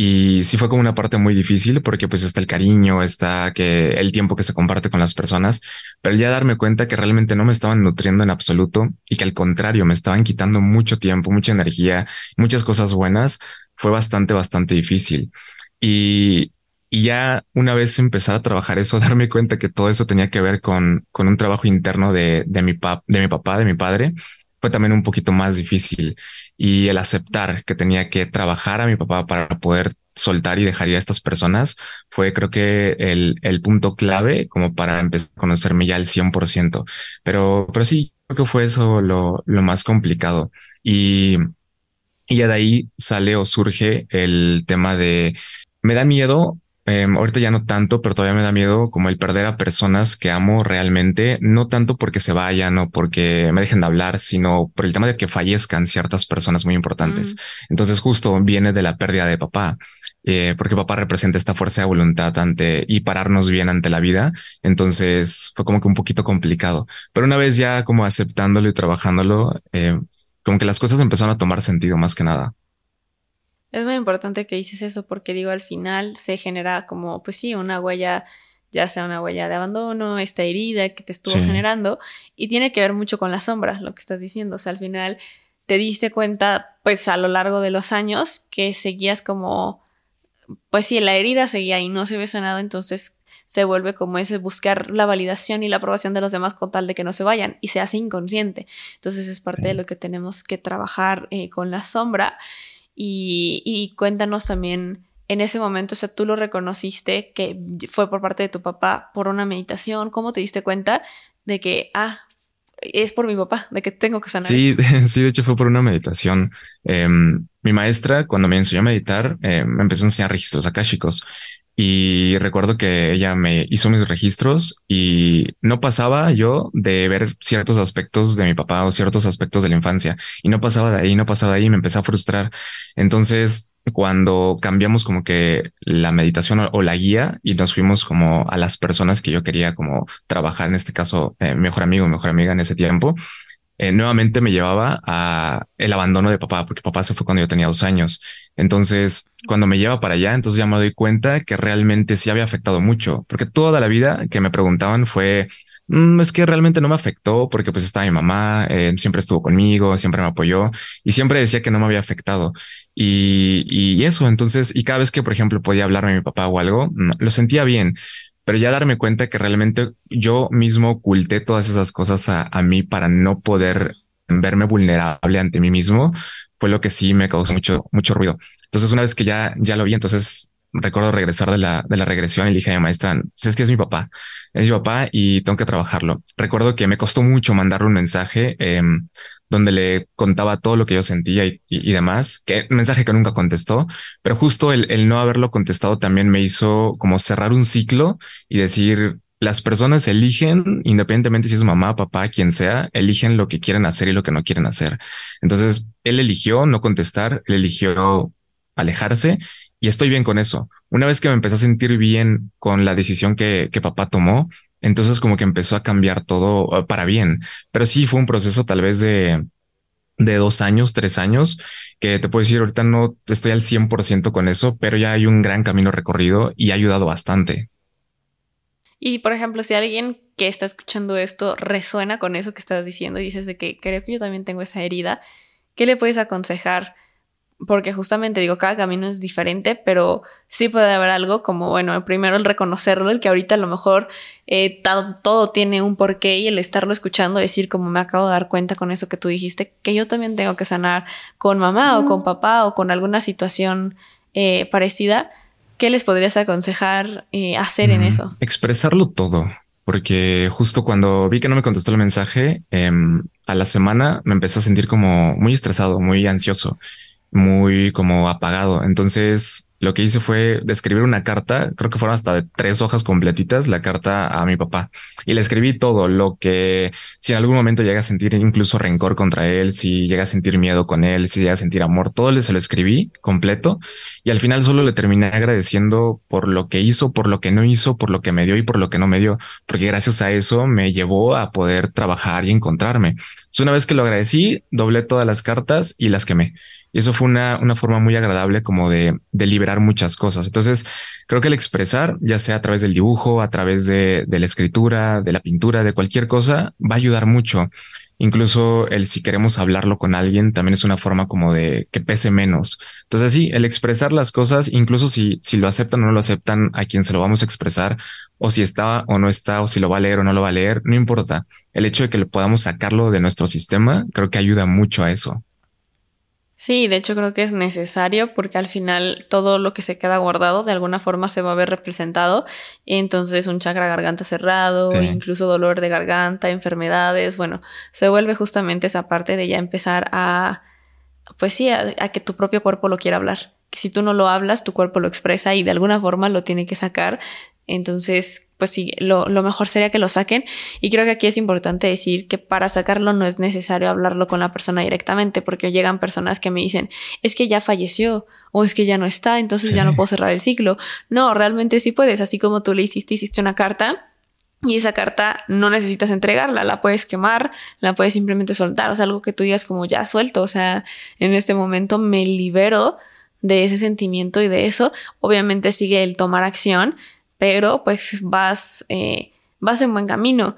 [0.00, 3.94] Y sí fue como una parte muy difícil porque pues está el cariño, está que
[3.94, 5.60] el tiempo que se comparte con las personas,
[6.00, 9.34] pero ya darme cuenta que realmente no me estaban nutriendo en absoluto y que al
[9.34, 12.06] contrario me estaban quitando mucho tiempo, mucha energía,
[12.36, 13.40] muchas cosas buenas,
[13.74, 15.32] fue bastante, bastante difícil.
[15.80, 16.52] Y,
[16.90, 20.40] y ya una vez empezar a trabajar eso, darme cuenta que todo eso tenía que
[20.40, 23.74] ver con, con un trabajo interno de, de, mi pap, de mi papá, de mi
[23.74, 24.14] padre,
[24.60, 26.16] fue también un poquito más difícil
[26.56, 30.88] y el aceptar que tenía que trabajar a mi papá para poder soltar y dejar
[30.88, 31.76] ir a estas personas
[32.10, 36.84] fue creo que el, el punto clave como para empezar a conocerme ya al 100%.
[37.22, 40.50] Pero, pero sí, creo que fue eso lo, lo más complicado.
[40.82, 41.38] Y,
[42.26, 45.36] y ya de ahí sale o surge el tema de
[45.82, 46.58] me da miedo
[46.88, 50.16] Em, ahorita ya no tanto, pero todavía me da miedo como el perder a personas
[50.16, 54.72] que amo realmente, no tanto porque se vayan o porque me dejen de hablar, sino
[54.74, 57.34] por el tema de que fallezcan ciertas personas muy importantes.
[57.34, 57.38] Mm.
[57.70, 59.76] Entonces justo viene de la pérdida de papá.
[60.24, 64.32] Eh, porque papá representa esta fuerza de voluntad ante y pararnos bien ante la vida.
[64.62, 69.60] Entonces fue como que un poquito complicado, pero una vez ya como aceptándolo y trabajándolo,
[69.72, 69.98] eh,
[70.44, 72.54] como que las cosas empezaron a tomar sentido más que nada.
[73.70, 77.54] Es muy importante que dices eso porque digo, al final se genera como, pues sí,
[77.54, 78.24] una huella,
[78.70, 81.98] ya sea una huella de abandono, esta herida que te estuvo generando
[82.34, 84.56] y tiene que ver mucho con la sombra, lo que estás diciendo.
[84.56, 85.18] O sea, al final
[85.66, 89.84] te diste cuenta, pues a lo largo de los años, que seguías como,
[90.70, 94.38] pues sí, la herida seguía y no se había sanado, entonces se vuelve como ese
[94.38, 97.24] buscar la validación y la aprobación de los demás con tal de que no se
[97.24, 98.66] vayan y se hace inconsciente.
[98.94, 102.38] Entonces es parte de lo que tenemos que trabajar eh, con la sombra
[103.00, 107.56] y, y cuéntanos también en ese momento, o sea, tú lo reconociste que
[107.88, 111.02] fue por parte de tu papá por una meditación, ¿cómo te diste cuenta
[111.44, 112.22] de que, ah,
[112.80, 114.48] es por mi papá, de que tengo que sanar.
[114.48, 114.74] Sí,
[115.06, 116.50] sí, de hecho fue por una meditación.
[116.82, 121.24] Em, mi maestra, cuando me enseñó a meditar, eh, me empezó a enseñar registros akáshicos.
[121.80, 127.78] Y recuerdo que ella me hizo mis registros y no pasaba yo de ver ciertos
[127.78, 130.16] aspectos de mi papá o ciertos aspectos de la infancia.
[130.42, 132.50] Y no pasaba de ahí, no pasaba de ahí, me empecé a frustrar.
[132.96, 138.56] Entonces, cuando cambiamos como que la meditación o, la guía y nos fuimos como a
[138.56, 142.52] las personas que yo quería como trabajar, en este caso, eh, mejor amigo, mejor amiga
[142.52, 143.14] en ese tiempo,
[143.78, 147.48] eh, nuevamente me llevaba a el abandono de papá, porque papá se fue cuando yo
[147.48, 148.20] tenía dos años.
[148.56, 152.44] Entonces, cuando me lleva para allá, entonces ya me doy cuenta que realmente sí había
[152.44, 155.46] afectado mucho, porque toda la vida que me preguntaban fue,
[155.86, 159.42] mm, es que realmente no me afectó porque pues estaba mi mamá, eh, siempre estuvo
[159.42, 160.70] conmigo, siempre me apoyó
[161.04, 162.52] y siempre decía que no me había afectado.
[162.94, 166.48] Y, y eso, entonces, y cada vez que, por ejemplo, podía hablarme a mi papá
[166.48, 167.94] o algo, mm, lo sentía bien,
[168.48, 173.06] pero ya darme cuenta que realmente yo mismo oculté todas esas cosas a, mí para
[173.06, 176.14] no poder verme vulnerable ante mí mismo,
[176.58, 178.38] fue lo que sí me causó mucho, mucho ruido.
[178.64, 182.06] Entonces, una vez que ya, ya lo vi, entonces recuerdo regresar de la, de la
[182.06, 184.08] regresión y dije a mi maestra, es que es mi papá,
[184.54, 186.22] es mi papá y tengo que trabajarlo.
[186.38, 188.56] Recuerdo que me costó mucho mandarle un mensaje.
[188.60, 188.80] Eh,
[189.50, 193.86] donde le contaba todo lo que yo sentía y, demás, que mensaje que nunca contestó,
[194.22, 198.58] pero justo el, el, no haberlo contestado también me hizo como cerrar un ciclo y
[198.58, 203.86] decir, las personas eligen, independientemente si es mamá, papá, quien sea, eligen lo que quieren
[203.86, 204.98] hacer y lo que no quieren hacer.
[205.40, 208.32] Entonces, él eligió no contestar, él eligió
[208.74, 209.38] alejarse
[209.80, 210.68] y estoy bien con eso.
[210.90, 214.48] Una vez que me empecé a sentir bien con la decisión que, que papá tomó,
[214.80, 217.40] entonces como que empezó a cambiar todo uh, para bien.
[217.70, 219.44] Pero sí fue un proceso tal vez de,
[220.18, 221.58] de dos años, tres años,
[222.00, 225.42] que te puedo decir ahorita no estoy al 100% con eso, pero ya hay un
[225.42, 227.70] gran camino recorrido y ha ayudado bastante.
[229.00, 233.20] Y por ejemplo, si alguien que está escuchando esto resuena con eso que estás diciendo
[233.20, 235.20] y dices de que creo que yo también tengo esa herida,
[235.74, 236.94] ¿qué le puedes aconsejar?
[237.66, 242.36] Porque justamente digo, cada camino es diferente, pero sí puede haber algo como, bueno, primero
[242.36, 244.08] el reconocerlo, el que ahorita a lo mejor
[244.46, 244.80] eh,
[245.22, 248.76] todo, tiene un porqué y el estarlo escuchando, decir, como me acabo de dar cuenta
[248.76, 251.04] con eso que tú dijiste, que yo también tengo que sanar
[251.36, 253.96] con mamá o con papá o con alguna situación
[254.34, 255.30] eh, parecida,
[255.78, 258.36] ¿qué les podrías aconsejar eh, hacer en eso?
[258.40, 259.50] Expresarlo todo.
[259.84, 264.34] Porque justo cuando vi que no me contestó el mensaje, em, a la semana me
[264.34, 266.78] empecé a sentir como muy estresado, muy ansioso
[267.30, 268.82] muy como apagado.
[268.84, 273.68] Entonces lo que hice fue describir una carta, creo que fueron hasta tres hojas completitas,
[273.68, 274.90] la carta a mi papá.
[275.24, 279.14] Y le escribí todo, lo que si en algún momento llega a sentir incluso rencor
[279.14, 282.32] contra él, si llega a sentir miedo con él, si llega a sentir amor, todo
[282.32, 283.78] le se lo escribí completo.
[284.24, 287.64] Y al final solo le terminé agradeciendo por lo que hizo, por lo que no
[287.64, 290.22] hizo, por lo que me dio y por lo que no me dio, porque gracias
[290.22, 293.14] a eso me llevó a poder trabajar y encontrarme.
[293.60, 296.54] una vez que lo agradecí, doblé todas las cartas y las quemé.
[296.92, 300.46] Y eso fue una, una forma muy agradable como de, de, liberar muchas cosas.
[300.46, 300.86] Entonces,
[301.26, 304.46] creo que el expresar, ya sea a través del dibujo, a través de, de la
[304.46, 307.68] escritura, de la pintura, de cualquier cosa, va a ayudar mucho.
[308.20, 312.32] Incluso el si queremos hablarlo con alguien también es una forma como de que pese
[312.32, 312.78] menos.
[313.04, 316.70] Entonces sí, el expresar las cosas, incluso si, si lo aceptan o no lo aceptan
[316.74, 317.96] a quien se lo vamos a expresar,
[318.38, 320.42] o si está o no está, o si lo va a leer o no lo
[320.42, 321.46] va a leer, no importa.
[321.72, 325.12] El hecho de que le podamos sacarlo de nuestro sistema, creo que ayuda mucho a
[325.12, 325.44] eso.
[326.60, 330.16] Sí, de hecho creo que es necesario porque al final todo lo que se queda
[330.16, 332.46] guardado de alguna forma se va a ver representado.
[332.84, 337.60] Entonces un chakra garganta cerrado, incluso dolor de garganta, enfermedades, bueno,
[337.92, 340.64] se vuelve justamente esa parte de ya empezar a,
[341.36, 343.52] pues sí, a, a que tu propio cuerpo lo quiera hablar.
[343.70, 346.42] Que si tú no lo hablas, tu cuerpo lo expresa y de alguna forma lo
[346.42, 347.20] tiene que sacar
[347.68, 350.44] entonces, pues sí, lo, lo, mejor sería que lo saquen.
[350.80, 354.40] Y creo que aquí es importante decir que para sacarlo no es necesario hablarlo con
[354.40, 356.88] la persona directamente, porque llegan personas que me dicen,
[357.22, 360.30] es que ya falleció o es que ya no está, entonces ya no puedo cerrar
[360.30, 360.78] el ciclo.
[361.10, 364.06] No, realmente sí puedes, así como tú le hiciste, hiciste una carta.
[364.62, 369.04] Y esa carta no necesitas entregarla, la puedes quemar, la puedes simplemente soltar, o sea,
[369.04, 370.84] algo que tú digas como ya suelto, o sea,
[371.20, 372.96] en este momento me libero
[373.40, 374.90] de ese sentimiento y de eso.
[375.20, 376.96] Obviamente sigue el tomar acción,
[377.38, 380.56] pero pues vas, eh, vas en buen camino.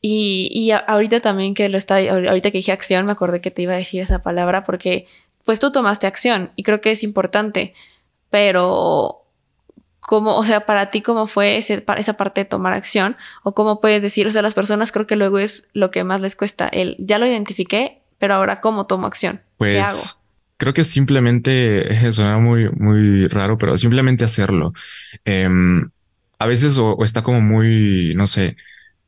[0.00, 3.62] Y, y ahorita también que lo está, ahorita que dije acción, me acordé que te
[3.62, 5.08] iba a decir esa palabra porque
[5.44, 7.74] pues tú tomaste acción y creo que es importante,
[8.30, 9.24] pero
[10.08, 13.80] cómo, o sea, para ti cómo fue ese, esa parte de tomar acción o cómo
[13.80, 16.68] puedes decir, o sea, las personas creo que luego es lo que más les cuesta,
[16.68, 20.00] el ya lo identifiqué, pero ahora cómo tomo acción, pues, ¿qué hago?
[20.58, 24.72] Creo que simplemente, suena muy, muy raro, pero simplemente hacerlo.
[25.24, 25.90] Em,
[26.38, 28.56] a veces o, está como muy, no sé,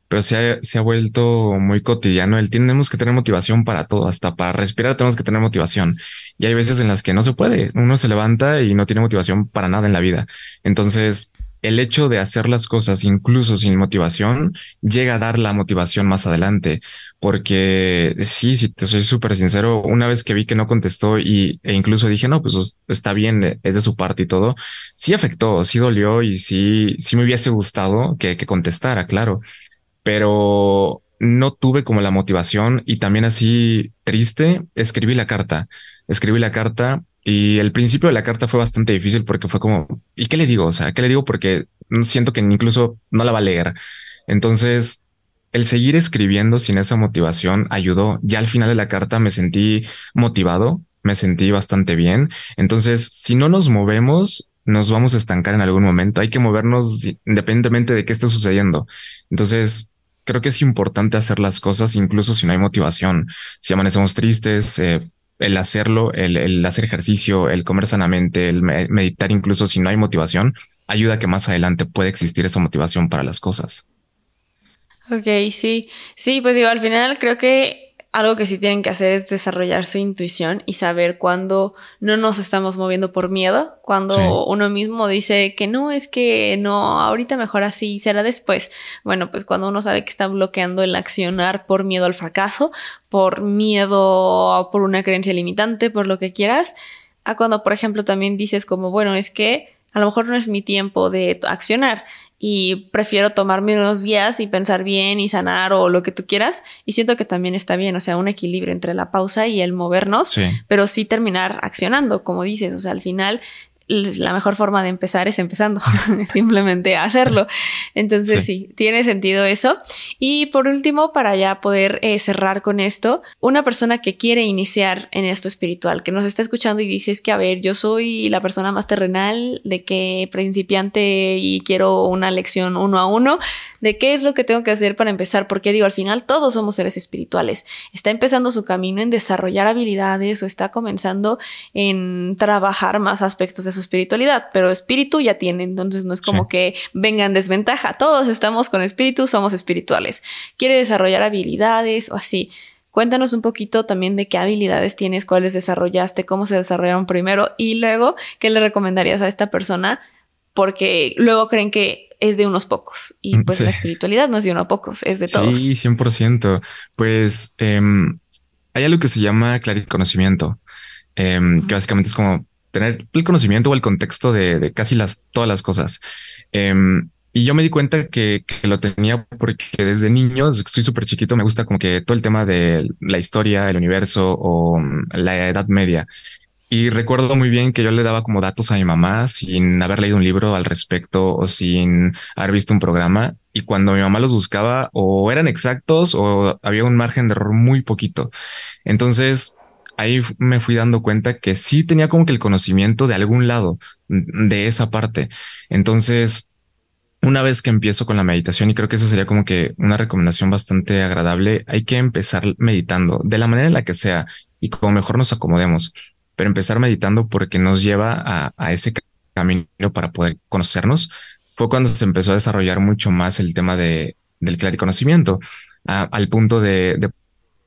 [0.09, 2.39] pero se ha, se ha vuelto muy cotidiano.
[2.39, 5.97] El tenemos que tener motivación para todo, hasta para respirar tenemos que tener motivación.
[6.39, 7.71] Y hay veces en las que no se puede.
[7.75, 10.27] Uno se levanta y no tiene motivación para nada en la vida.
[10.65, 11.31] Entonces,
[11.63, 16.27] el hecho de hacer las cosas incluso sin motivación llega a dar la motivación más
[16.27, 16.81] adelante.
[17.19, 21.61] Porque sí, si te soy súper sincero, una vez que vi que no contestó y,
[21.63, 24.55] e incluso dije, no, pues está bien, es de su parte y todo,
[24.95, 29.41] sí afectó, sí dolió y sí, sí me hubiese gustado que, que contestara, claro
[30.03, 35.69] pero no tuve como la motivación y también así triste, escribí la carta,
[36.09, 40.03] escribí la carta y el principio de la carta fue bastante difícil porque fue como,
[40.15, 40.67] ¿y qué le digo?
[40.67, 41.25] O sea, ¿qué le digo?
[41.25, 41.67] Porque
[42.03, 43.75] siento que incluso no la va a leer.
[44.27, 45.03] Entonces,
[45.53, 48.21] el seguir escribiendo sin esa motivación ayudó.
[48.23, 49.83] Ya al final de la carta me sentí
[50.15, 52.31] motivado, me sentí bastante bien.
[52.57, 56.21] Entonces, si no nos movemos, nos vamos a estancar en algún momento.
[56.21, 58.87] Hay que movernos independientemente de qué esté sucediendo.
[59.31, 59.91] Entonces,
[60.25, 63.27] creo que es importante hacer las cosas incluso si no hay motivación.
[63.59, 65.01] Si amanecemos tristes, eh,
[65.41, 70.55] el hacerlo, el, hacer ejercicio, el comer sanamente, el meditar incluso si no hay motivación,
[70.87, 73.87] ayuda a que más adelante pueda existir esa motivación para las cosas.
[75.11, 79.13] Ok, sí, sí, pues digo, al final creo que algo que sí tienen que hacer
[79.13, 84.69] es desarrollar su intuición y saber cuándo no nos estamos moviendo por miedo, cuando uno
[84.69, 88.73] mismo dice que no, es que no, ahorita mejor así, será después.
[89.05, 92.73] Bueno, pues cuando uno sabe que está bloqueando el accionar por miedo al fracaso,
[93.09, 96.75] por miedo por una creencia limitante, por lo que quieras,
[97.23, 100.49] a cuando, por ejemplo, también dices como, bueno, es que a lo mejor no es
[100.49, 102.05] mi tiempo de accionar
[102.43, 106.65] y prefiero tomarme unos días y pensar bien y sanar o lo que tú quieras.
[106.87, 109.75] Y siento que también está bien, o sea, un equilibrio entre la pausa y el
[109.75, 113.43] movernos, pero sí terminar accionando, como dices, o sea, al final
[113.91, 115.81] la mejor forma de empezar es empezando,
[116.33, 117.47] simplemente hacerlo.
[117.95, 118.71] Entonces sí.
[118.77, 119.77] tiene sentido eso.
[120.19, 125.09] Y por último, para ya poder eh, cerrar con esto, una persona que quiere iniciar
[125.11, 128.29] en esto espiritual, que nos está escuchando y dice es que, a ver, yo soy
[128.29, 133.39] la persona más terrenal, de que principiante y quiero una lección uno a uno,
[133.81, 136.55] de qué es lo que tengo que hacer para empezar, porque digo, al final todos
[136.55, 137.67] somos seres espirituales.
[137.93, 141.39] Está empezando su camino en desarrollar habilidades o está comenzando
[141.75, 146.49] en trabajar más aspectos de su espiritualidad, pero espíritu ya tiene, entonces no es como
[146.49, 147.95] que venga en desventaja.
[147.95, 150.23] Todos estamos con espíritu, somos espirituales.
[150.57, 152.51] Quiere desarrollar habilidades o así.
[152.91, 157.77] Cuéntanos un poquito también de qué habilidades tienes, cuáles desarrollaste, cómo se desarrollaron primero y
[157.77, 160.01] luego qué le recomendarías a esta persona
[160.55, 164.45] porque luego creen que es de unos pocos y mm, pues la espiritualidad no es
[164.45, 165.59] de unos pocos, es de todos.
[165.59, 166.61] Sí, 100%.
[166.97, 168.19] Pues em,
[168.75, 170.59] hay algo que se llama clariconocimiento,
[171.17, 174.99] eh, que básicamente es como tener el conocimiento o el contexto de, casi
[175.33, 176.01] todas las cosas.
[176.53, 181.37] Em, y yo me di cuenta que, lo tenía porque desde niño, soy súper chiquito,
[181.37, 185.49] me gusta como que todo el tema de la historia, el universo o mm, la
[185.49, 186.07] Edad Media.
[186.73, 189.99] Y recuerdo muy bien que yo le daba como datos a mi mamá sin haber
[190.01, 193.35] leído un libro al respecto o sin haber visto un programa.
[193.53, 197.53] Y cuando mi mamá los buscaba o eran exactos o había un margen de error
[197.53, 198.31] muy poquito.
[198.85, 199.57] Entonces
[200.01, 203.79] ahí me fui dando cuenta que sí tenía como que el conocimiento de algún lado
[204.09, 205.29] de esa parte.
[205.69, 206.49] Entonces,
[207.23, 209.99] una vez que empiezo con la meditación, y creo que esa sería como que una
[209.99, 214.27] recomendación bastante agradable, hay que empezar meditando de la manera en la que sea
[214.59, 215.93] y como mejor nos acomodemos,
[216.35, 218.95] pero empezar meditando porque nos lleva a, ese
[219.35, 221.11] camino para poder conocernos.
[221.57, 225.41] Fue cuando se empezó a desarrollar mucho más el tema de, del clariconocimiento,
[225.85, 227.11] al punto de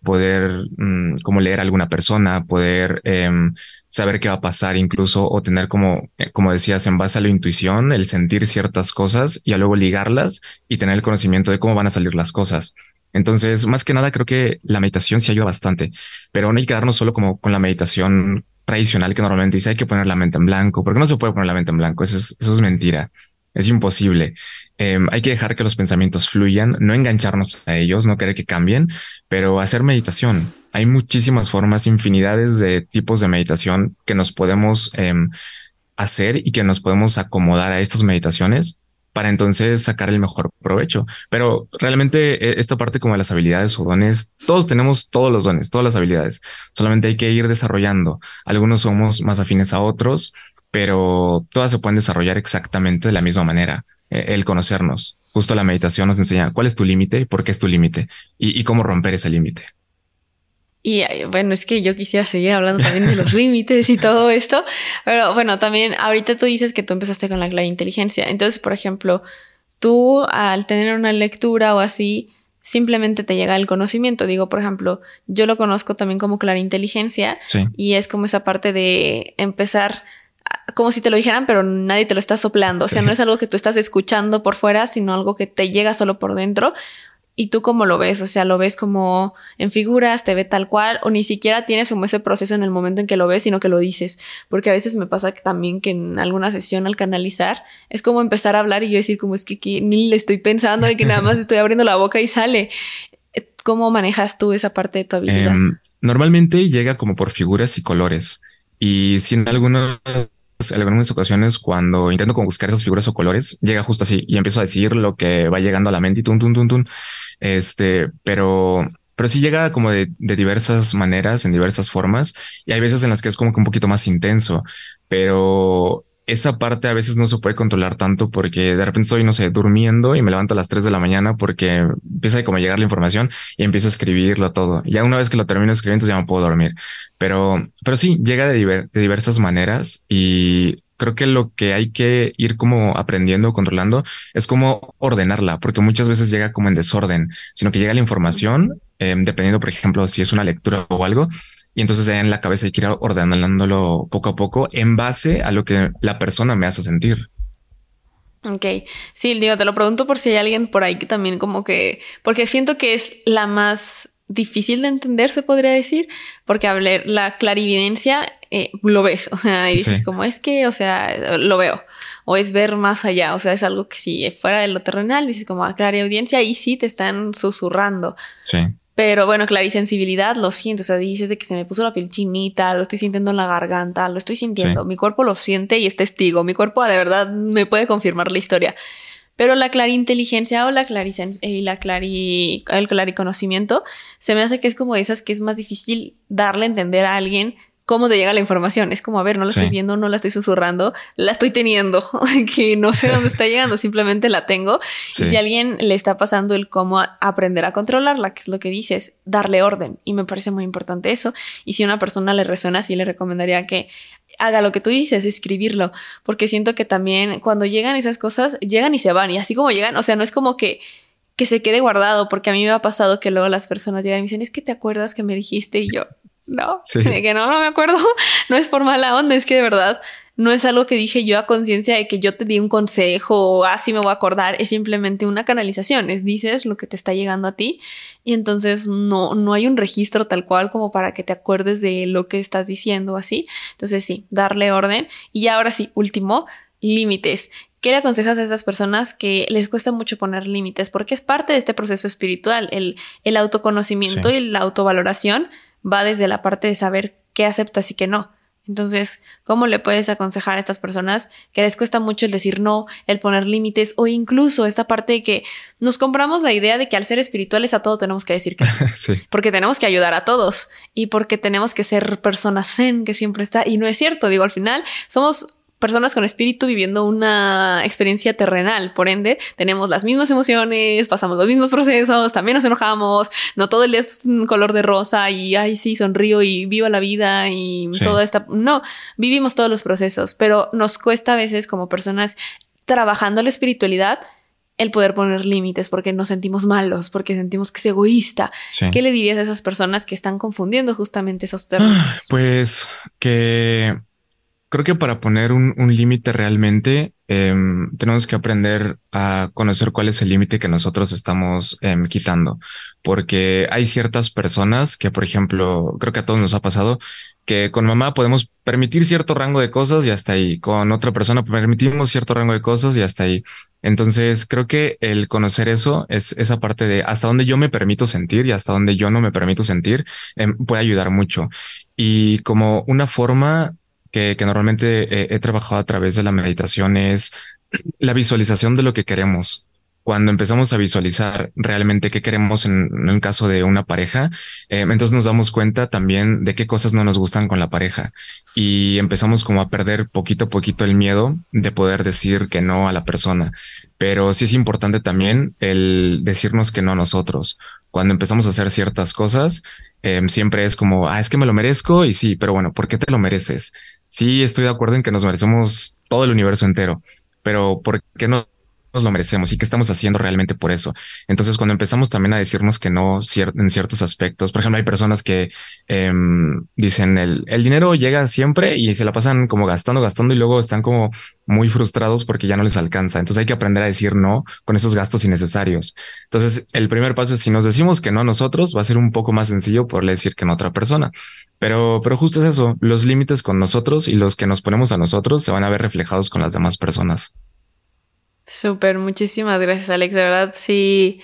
[0.04, 3.54] poder mm, como leer a alguna persona, poder em,
[3.88, 7.22] saber qué va a pasar incluso o tener como, eh, como decías, en base a
[7.22, 11.76] la intuición, el sentir ciertas cosas y luego ligarlas y tener el conocimiento de cómo
[11.76, 12.76] van a salir las cosas.
[13.13, 15.92] Entonces, más que nada, creo que la meditación sí ayuda bastante,
[16.32, 19.76] pero no hay que quedarnos solo como con la meditación tradicional que normalmente dice hay
[19.76, 22.04] que poner la mente en blanco, porque no se puede poner la mente en blanco.
[22.04, 23.12] Eso es, eso es mentira.
[23.54, 24.34] Es imposible.
[24.78, 28.46] Em, hay que dejar que los pensamientos fluyan, no engancharnos a ellos, no querer que
[28.46, 28.89] cambien,
[29.28, 30.54] pero hacer meditación.
[30.72, 35.30] Hay muchísimas formas, infinidades de tipos de meditación que nos podemos em,
[35.95, 38.80] hacer y que nos podemos acomodar a estas meditaciones
[39.14, 41.06] para entonces sacar el mejor provecho.
[41.30, 45.45] Pero realmente e, esta parte como de las habilidades o dones, todos tenemos todos los
[45.45, 46.41] dones, todas las habilidades.
[46.74, 48.20] Solamente hay que ir desarrollando.
[48.43, 50.34] Algunos somos más afines a otros
[50.74, 53.86] pero todas se pueden desarrollar exactamente de la misma manera.
[54.09, 55.17] Eh, el conocernos.
[55.32, 58.07] Justo la meditación nos enseña cuál es tu límite, por qué es tu límite
[58.39, 59.65] y, cómo romper ese límite.
[60.82, 64.63] Y bueno, es que yo quisiera seguir hablando también de los límites y todo esto,
[65.05, 68.26] pero bueno, también ahorita tú dices que tú empezaste con la clara inteligencia.
[68.26, 69.21] Entonces, por ejemplo,
[69.78, 72.26] tú al tener una lectura o así,
[72.63, 74.26] simplemente te llega el conocimiento.
[74.26, 77.38] Digo, por ejemplo, yo lo conozco también como clara inteligencia
[77.78, 80.03] y es como esa parte de empezar
[80.74, 82.86] como si te lo dijeran, pero nadie te lo está soplando.
[82.86, 85.69] O sea, no es algo que tú estás escuchando por fuera, sino algo que te
[85.69, 86.69] llega solo por dentro.
[87.36, 90.67] Y tú cómo lo ves, o sea, lo ves como en figuras, te ve tal
[90.67, 93.41] cual, o ni siquiera tienes como ese proceso en el momento en que lo ves,
[93.41, 94.19] sino que lo dices.
[94.49, 98.55] Porque a veces me pasa también que en alguna sesión al canalizar es como empezar
[98.55, 101.21] a hablar y yo decir como es que, ni le estoy pensando y que nada
[101.21, 102.69] más estoy abriendo la boca y sale.
[103.63, 105.53] ¿Cómo manejas tú esa parte de tu habilidad?
[105.53, 108.41] Em, normalmente llega como por figuras y colores.
[108.78, 109.99] Y si en algunos
[110.72, 114.59] en algunas ocasiones cuando intento buscar esas figuras o colores, llega justo así y empiezo
[114.59, 116.88] a decir lo que va llegando a la mente y tun, tun, tun, tun.
[117.39, 122.34] Este, pero, pero sí llega como de, de diversas maneras, en diversas formas
[122.66, 124.64] y hay veces en las que es como que un poquito más intenso,
[125.07, 129.34] pero esa parte a veces no se puede controlar tanto porque de repente estoy, no
[129.34, 132.59] sé, durmiendo y me levanto a las 3 de la mañana porque empieza a como
[132.59, 134.84] llegar la información y empiezo a escribirlo todo.
[134.86, 136.74] Ya una vez que lo termino escribiendo ya me puedo dormir.
[137.17, 142.34] Pero, pero sí, llega de, de diversas maneras y creo que lo que hay que
[142.38, 144.03] ir como aprendiendo, controlando,
[144.34, 148.80] es como ordenarla, porque muchas veces llega como en desorden, sino que llega la información,
[148.99, 151.28] em, dependiendo, por ejemplo, si es una lectura o algo,
[151.76, 155.51] y entonces en la cabeza hay que ir ordenándolo poco a poco en base a
[155.51, 157.30] lo que la persona me hace sentir.
[158.45, 158.65] Ok,
[159.13, 162.01] sí, digo, te lo pregunto por si hay alguien por ahí que también como que,
[162.24, 166.07] porque siento que es la más difícil de entender, se podría decir,
[166.45, 170.71] porque hablar la clarividencia eh, lo ves, o sea, y dices como es que, o
[170.71, 171.84] sea, lo veo,
[172.26, 175.26] o es ver más allá, o sea, es algo que si fuera de lo terrenal,
[175.26, 178.15] dices como a ah, clariaudiencia, ahí sí te están susurrando.
[178.41, 178.59] Sí.
[178.96, 180.82] Pero bueno, clarisensibilidad, lo siento.
[180.82, 183.38] O sea, dices de que se me puso la piel chinita, lo estoy sintiendo en
[183.38, 184.86] la garganta, lo estoy sintiendo.
[184.86, 186.44] Mi cuerpo lo siente y es testigo.
[186.44, 188.76] Mi cuerpo de verdad me puede confirmar la historia.
[189.36, 193.84] Pero la clariinteligencia o la clarisen y la clari el clariconocimiento
[194.20, 197.16] se me hace que es como esas que es más difícil darle a entender a
[197.16, 198.91] alguien cómo te llega la información.
[198.91, 202.03] Es como, a ver, no la estoy viendo, no la estoy susurrando, la estoy teniendo,
[202.55, 204.79] que no sé dónde está llegando, simplemente la tengo.
[205.17, 208.59] Y si a alguien le está pasando el cómo aprender a controlarla, que es lo
[208.59, 209.99] que dices, darle orden.
[210.05, 211.34] Y me parece muy importante eso.
[211.65, 213.89] Y si a una persona le resuena, sí le recomendaría que
[214.39, 215.91] haga lo que tú dices, escribirlo,
[216.23, 219.29] porque siento que también cuando llegan esas cosas, llegan y se van.
[219.29, 220.79] Y así como llegan, o sea, no es como que
[221.36, 224.19] que se quede guardado, porque a mí me ha pasado que luego las personas llegan
[224.19, 226.05] y me dicen, es que te acuerdas que me dijiste y yo,
[226.46, 227.98] no, de que no, no me acuerdo.
[228.50, 230.02] No es por mala onda, es que de verdad
[230.36, 233.60] no es algo que dije yo a conciencia de que yo te di un consejo
[233.60, 236.88] o así ah, me voy a acordar, es simplemente una canalización, es dices lo que
[236.88, 237.82] te está llegando a ti
[238.24, 242.08] y entonces no, no hay un registro tal cual como para que te acuerdes de
[242.08, 243.46] lo que estás diciendo así.
[243.74, 246.48] Entonces sí, darle orden y ahora sí, último,
[246.82, 247.52] límites.
[247.80, 250.89] ¿Qué le aconsejas a esas personas que les cuesta mucho poner límites?
[250.89, 255.50] Porque es parte de este proceso espiritual, el, el autoconocimiento y la autovaloración
[255.86, 258.31] va desde la parte de saber qué aceptas y qué no.
[258.65, 262.86] Entonces, ¿cómo le puedes aconsejar a estas personas que les cuesta mucho el decir no,
[263.07, 265.43] el poner límites o incluso esta parte de que
[265.79, 268.63] nos compramos la idea de que al ser espirituales a todo tenemos que decir que
[268.95, 273.13] sí, porque tenemos que ayudar a todos y porque tenemos que ser personas zen que
[273.13, 273.67] siempre está.
[273.67, 278.93] Y no es cierto, digo, al final somos personas con espíritu viviendo una experiencia terrenal.
[278.93, 283.84] Por ende, tenemos las mismas emociones, pasamos los mismos procesos, también nos enojamos, no todo
[283.84, 287.89] el día es color de rosa y ay, sí, sonrío y viva la vida y
[288.01, 288.45] toda esta.
[288.47, 288.81] No,
[289.17, 292.38] vivimos todos los procesos, pero nos cuesta a veces como personas
[292.86, 294.19] trabajando la espiritualidad
[294.77, 298.51] el poder poner límites porque nos sentimos malos, porque sentimos que es egoísta.
[298.93, 302.25] ¿Qué le dirías a esas personas que están confundiendo justamente esos términos?
[302.29, 302.88] Pues
[303.19, 303.97] que
[304.74, 310.19] creo que para poner un, límite realmente em, tenemos que aprender a conocer cuál es
[310.24, 312.57] el límite que nosotros estamos em, quitando,
[313.03, 316.97] porque hay ciertas personas que, por ejemplo, creo que a todos nos ha pasado
[317.45, 321.43] que con mamá podemos permitir cierto rango de cosas y hasta ahí, con otra persona
[321.43, 323.43] permitimos cierto rango de cosas y hasta ahí.
[323.84, 328.07] Entonces, creo que el conocer eso es esa parte de hasta dónde yo me permito
[328.07, 330.03] sentir y hasta dónde yo no me permito sentir
[330.36, 331.49] em, puede ayudar mucho.
[331.95, 333.76] Y como una forma
[334.14, 337.34] que, normalmente he, trabajado a través de la meditación es
[337.99, 339.66] la visualización de lo que queremos.
[340.03, 344.32] cuando empezamos a visualizar realmente qué queremos en, el caso de una pareja,
[344.68, 348.11] eh, entonces nos damos cuenta también de qué cosas no nos gustan con la pareja
[348.53, 352.89] y empezamos como a perder poquito a poquito el miedo de poder decir que no
[352.89, 353.53] a la persona.
[353.97, 357.57] Pero sí es importante también el decirnos que no a nosotros.
[357.89, 359.64] Cuando empezamos a hacer ciertas cosas,
[360.01, 362.88] em, siempre es como, ah, es que me lo merezco y sí, pero bueno, ¿por
[362.89, 363.72] qué te lo mereces?
[364.14, 367.01] Sí, estoy de acuerdo en que nos merecemos todo el universo entero,
[367.41, 368.47] pero ¿por qué no
[368.94, 370.94] nos lo merecemos y qué estamos haciendo realmente por eso.
[371.28, 375.24] Entonces, cuando empezamos también a decirnos que no en ciertos aspectos, por ejemplo, hay personas
[375.24, 375.52] que
[375.88, 380.38] em, dicen el, el, dinero llega siempre y se la pasan como gastando, gastando y
[380.38, 381.12] luego están como
[381.46, 383.20] muy frustrados porque ya no les alcanza.
[383.20, 385.96] Entonces hay que aprender a decir no con esos gastos innecesarios.
[386.26, 388.98] Entonces, el primer paso es si nos decimos que no a nosotros, va a ser
[388.98, 391.12] un poco más sencillo poderle decir que no a otra persona.
[391.60, 394.98] Pero, pero justo es eso, los límites con nosotros y los que nos ponemos a
[394.98, 397.34] nosotros se van a ver reflejados con las demás personas.
[398.46, 401.22] Súper, muchísimas gracias Alex, de verdad sí.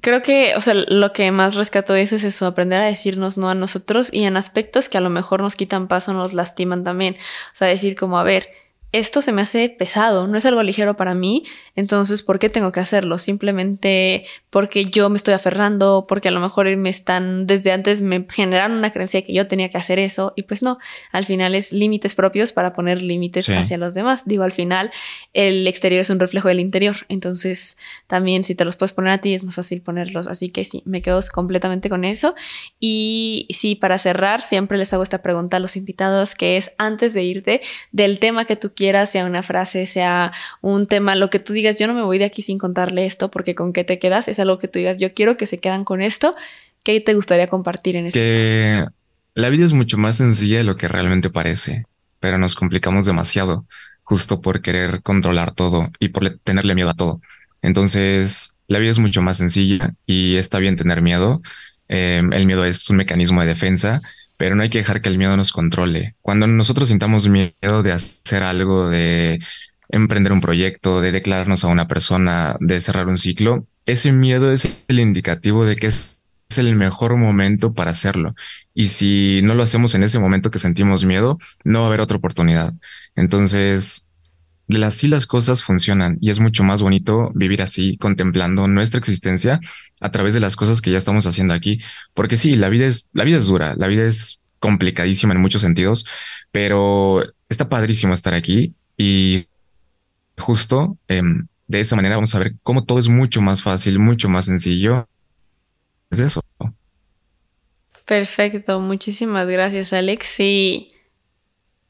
[0.00, 3.48] Creo que, o sea, lo que más rescato es, es eso, aprender a decirnos no
[3.48, 7.14] a nosotros y en aspectos que a lo mejor nos quitan paso, nos lastiman también.
[7.52, 8.48] O sea, decir como, a ver,
[8.94, 12.70] esto se me hace pesado, no es algo ligero para mí, entonces, ¿por qué tengo
[12.70, 13.18] que hacerlo?
[13.18, 18.24] Simplemente porque yo me estoy aferrando, porque a lo mejor me están, desde antes me
[18.30, 20.76] generaron una creencia que yo tenía que hacer eso, y pues no,
[21.10, 24.26] al final es límites propios para poner límites hacia los demás.
[24.26, 24.92] Digo, al final
[25.32, 29.18] el exterior es un reflejo del interior, entonces también si te los puedes poner a
[29.18, 32.36] ti es más fácil ponerlos, así que sí, me quedo completamente con eso.
[32.78, 37.12] Y sí, para cerrar, siempre les hago esta pregunta a los invitados, que es antes
[37.12, 40.30] de irte del tema que tú quieras, sea una frase, sea
[40.60, 43.30] un tema, lo que tú digas, yo no me voy de aquí sin contarle esto
[43.30, 45.84] porque con qué te quedas, es algo que tú digas, yo quiero que se quedan
[45.84, 46.34] con esto,
[46.82, 48.84] ¿qué te gustaría compartir en este que
[49.32, 51.86] La vida es mucho más sencilla de lo que realmente parece,
[52.20, 53.64] pero nos complicamos demasiado
[54.02, 57.22] justo por querer controlar todo y por tenerle miedo a todo.
[57.62, 61.40] Entonces, la vida es mucho más sencilla y está bien tener miedo.
[61.88, 64.02] Em, el miedo es un mecanismo de defensa
[64.36, 66.16] pero no hay que dejar que el miedo nos controle.
[66.22, 69.40] Cuando nosotros sintamos miedo de hacer algo, de
[69.88, 74.68] emprender un proyecto, de declararnos a una persona, de cerrar un ciclo, ese miedo es
[74.88, 76.20] el indicativo de que es,
[76.56, 78.36] el mejor momento para hacerlo.
[78.74, 82.00] Y si no lo hacemos en ese momento que sentimos miedo, no va a haber
[82.00, 82.74] otra oportunidad.
[83.16, 84.03] Entonces,
[84.82, 89.60] así las cosas funcionan y es mucho más bonito vivir así, contemplando nuestra existencia
[90.00, 91.80] a través de las cosas que ya estamos haciendo aquí.
[92.14, 95.60] Porque sí, la vida es, la vida es dura, la vida es complicadísima en muchos
[95.60, 96.06] sentidos,
[96.50, 99.46] pero está padrísimo estar aquí y
[100.38, 104.28] justo em, de esa manera vamos a ver cómo todo es mucho más fácil, mucho
[104.28, 105.06] más sencillo.
[106.10, 106.40] Es eso.
[108.06, 110.26] Perfecto, muchísimas gracias Alex.
[110.26, 110.92] Sí,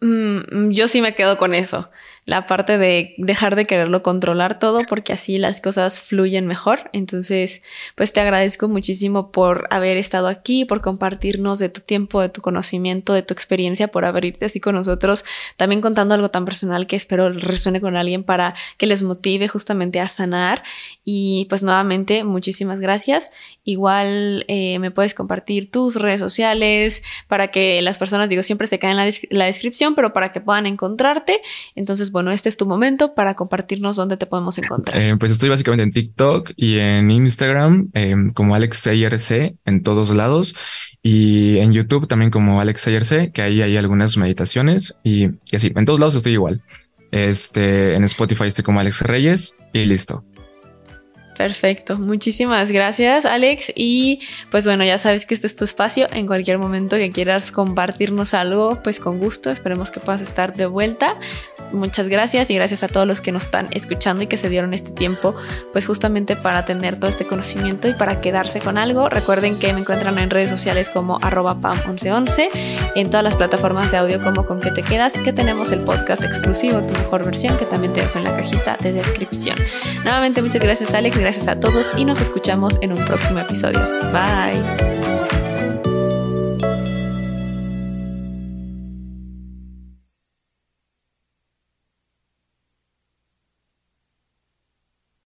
[0.00, 1.90] mm, yo sí me quedo con eso
[2.26, 6.88] la parte de dejar de quererlo controlar todo porque así las cosas fluyen mejor.
[6.92, 7.62] Entonces,
[7.96, 12.40] pues te agradezco muchísimo por haber estado aquí, por compartirnos de tu tiempo, de tu
[12.40, 15.24] conocimiento, de tu experiencia, por abrirte así con nosotros,
[15.58, 20.00] también contando algo tan personal que espero resuene con alguien para que les motive justamente
[20.00, 20.62] a sanar.
[21.04, 23.32] Y pues nuevamente, muchísimas gracias.
[23.64, 28.78] Igual eh, me puedes compartir tus redes sociales para que las personas, digo, siempre se
[28.78, 31.42] caen en la, la descripción, pero para que puedan encontrarte.
[31.74, 34.96] Entonces, bueno, este es tu momento para compartirnos dónde te podemos encontrar.
[34.96, 40.10] Eh, pues estoy básicamente en TikTok y en Instagram em, como Alex C en todos
[40.10, 40.54] lados
[41.02, 45.72] y en YouTube también como Alex C, que ahí hay algunas meditaciones y, y así.
[45.74, 46.62] En todos lados estoy igual.
[47.10, 50.24] Este en Spotify estoy como Alex Reyes y listo.
[51.36, 53.72] Perfecto, muchísimas gracias Alex.
[53.74, 54.20] Y
[54.50, 58.34] pues bueno, ya sabes que este es tu espacio, en cualquier momento que quieras compartirnos
[58.34, 61.16] algo, pues con gusto, esperemos que puedas estar de vuelta.
[61.72, 64.74] Muchas gracias y gracias a todos los que nos están escuchando y que se dieron
[64.74, 65.34] este tiempo,
[65.72, 69.08] pues justamente para tener todo este conocimiento y para quedarse con algo.
[69.08, 72.48] Recuerden que me encuentran en redes sociales como arroba pam1111,
[72.94, 76.22] en todas las plataformas de audio como con que te quedas, que tenemos el podcast
[76.22, 79.56] exclusivo, tu mejor versión, que también te dejo en la cajita de descripción.
[80.04, 83.80] Nuevamente muchas gracias Alex, gracias a todos y nos escuchamos en un próximo episodio.
[84.12, 85.13] Bye.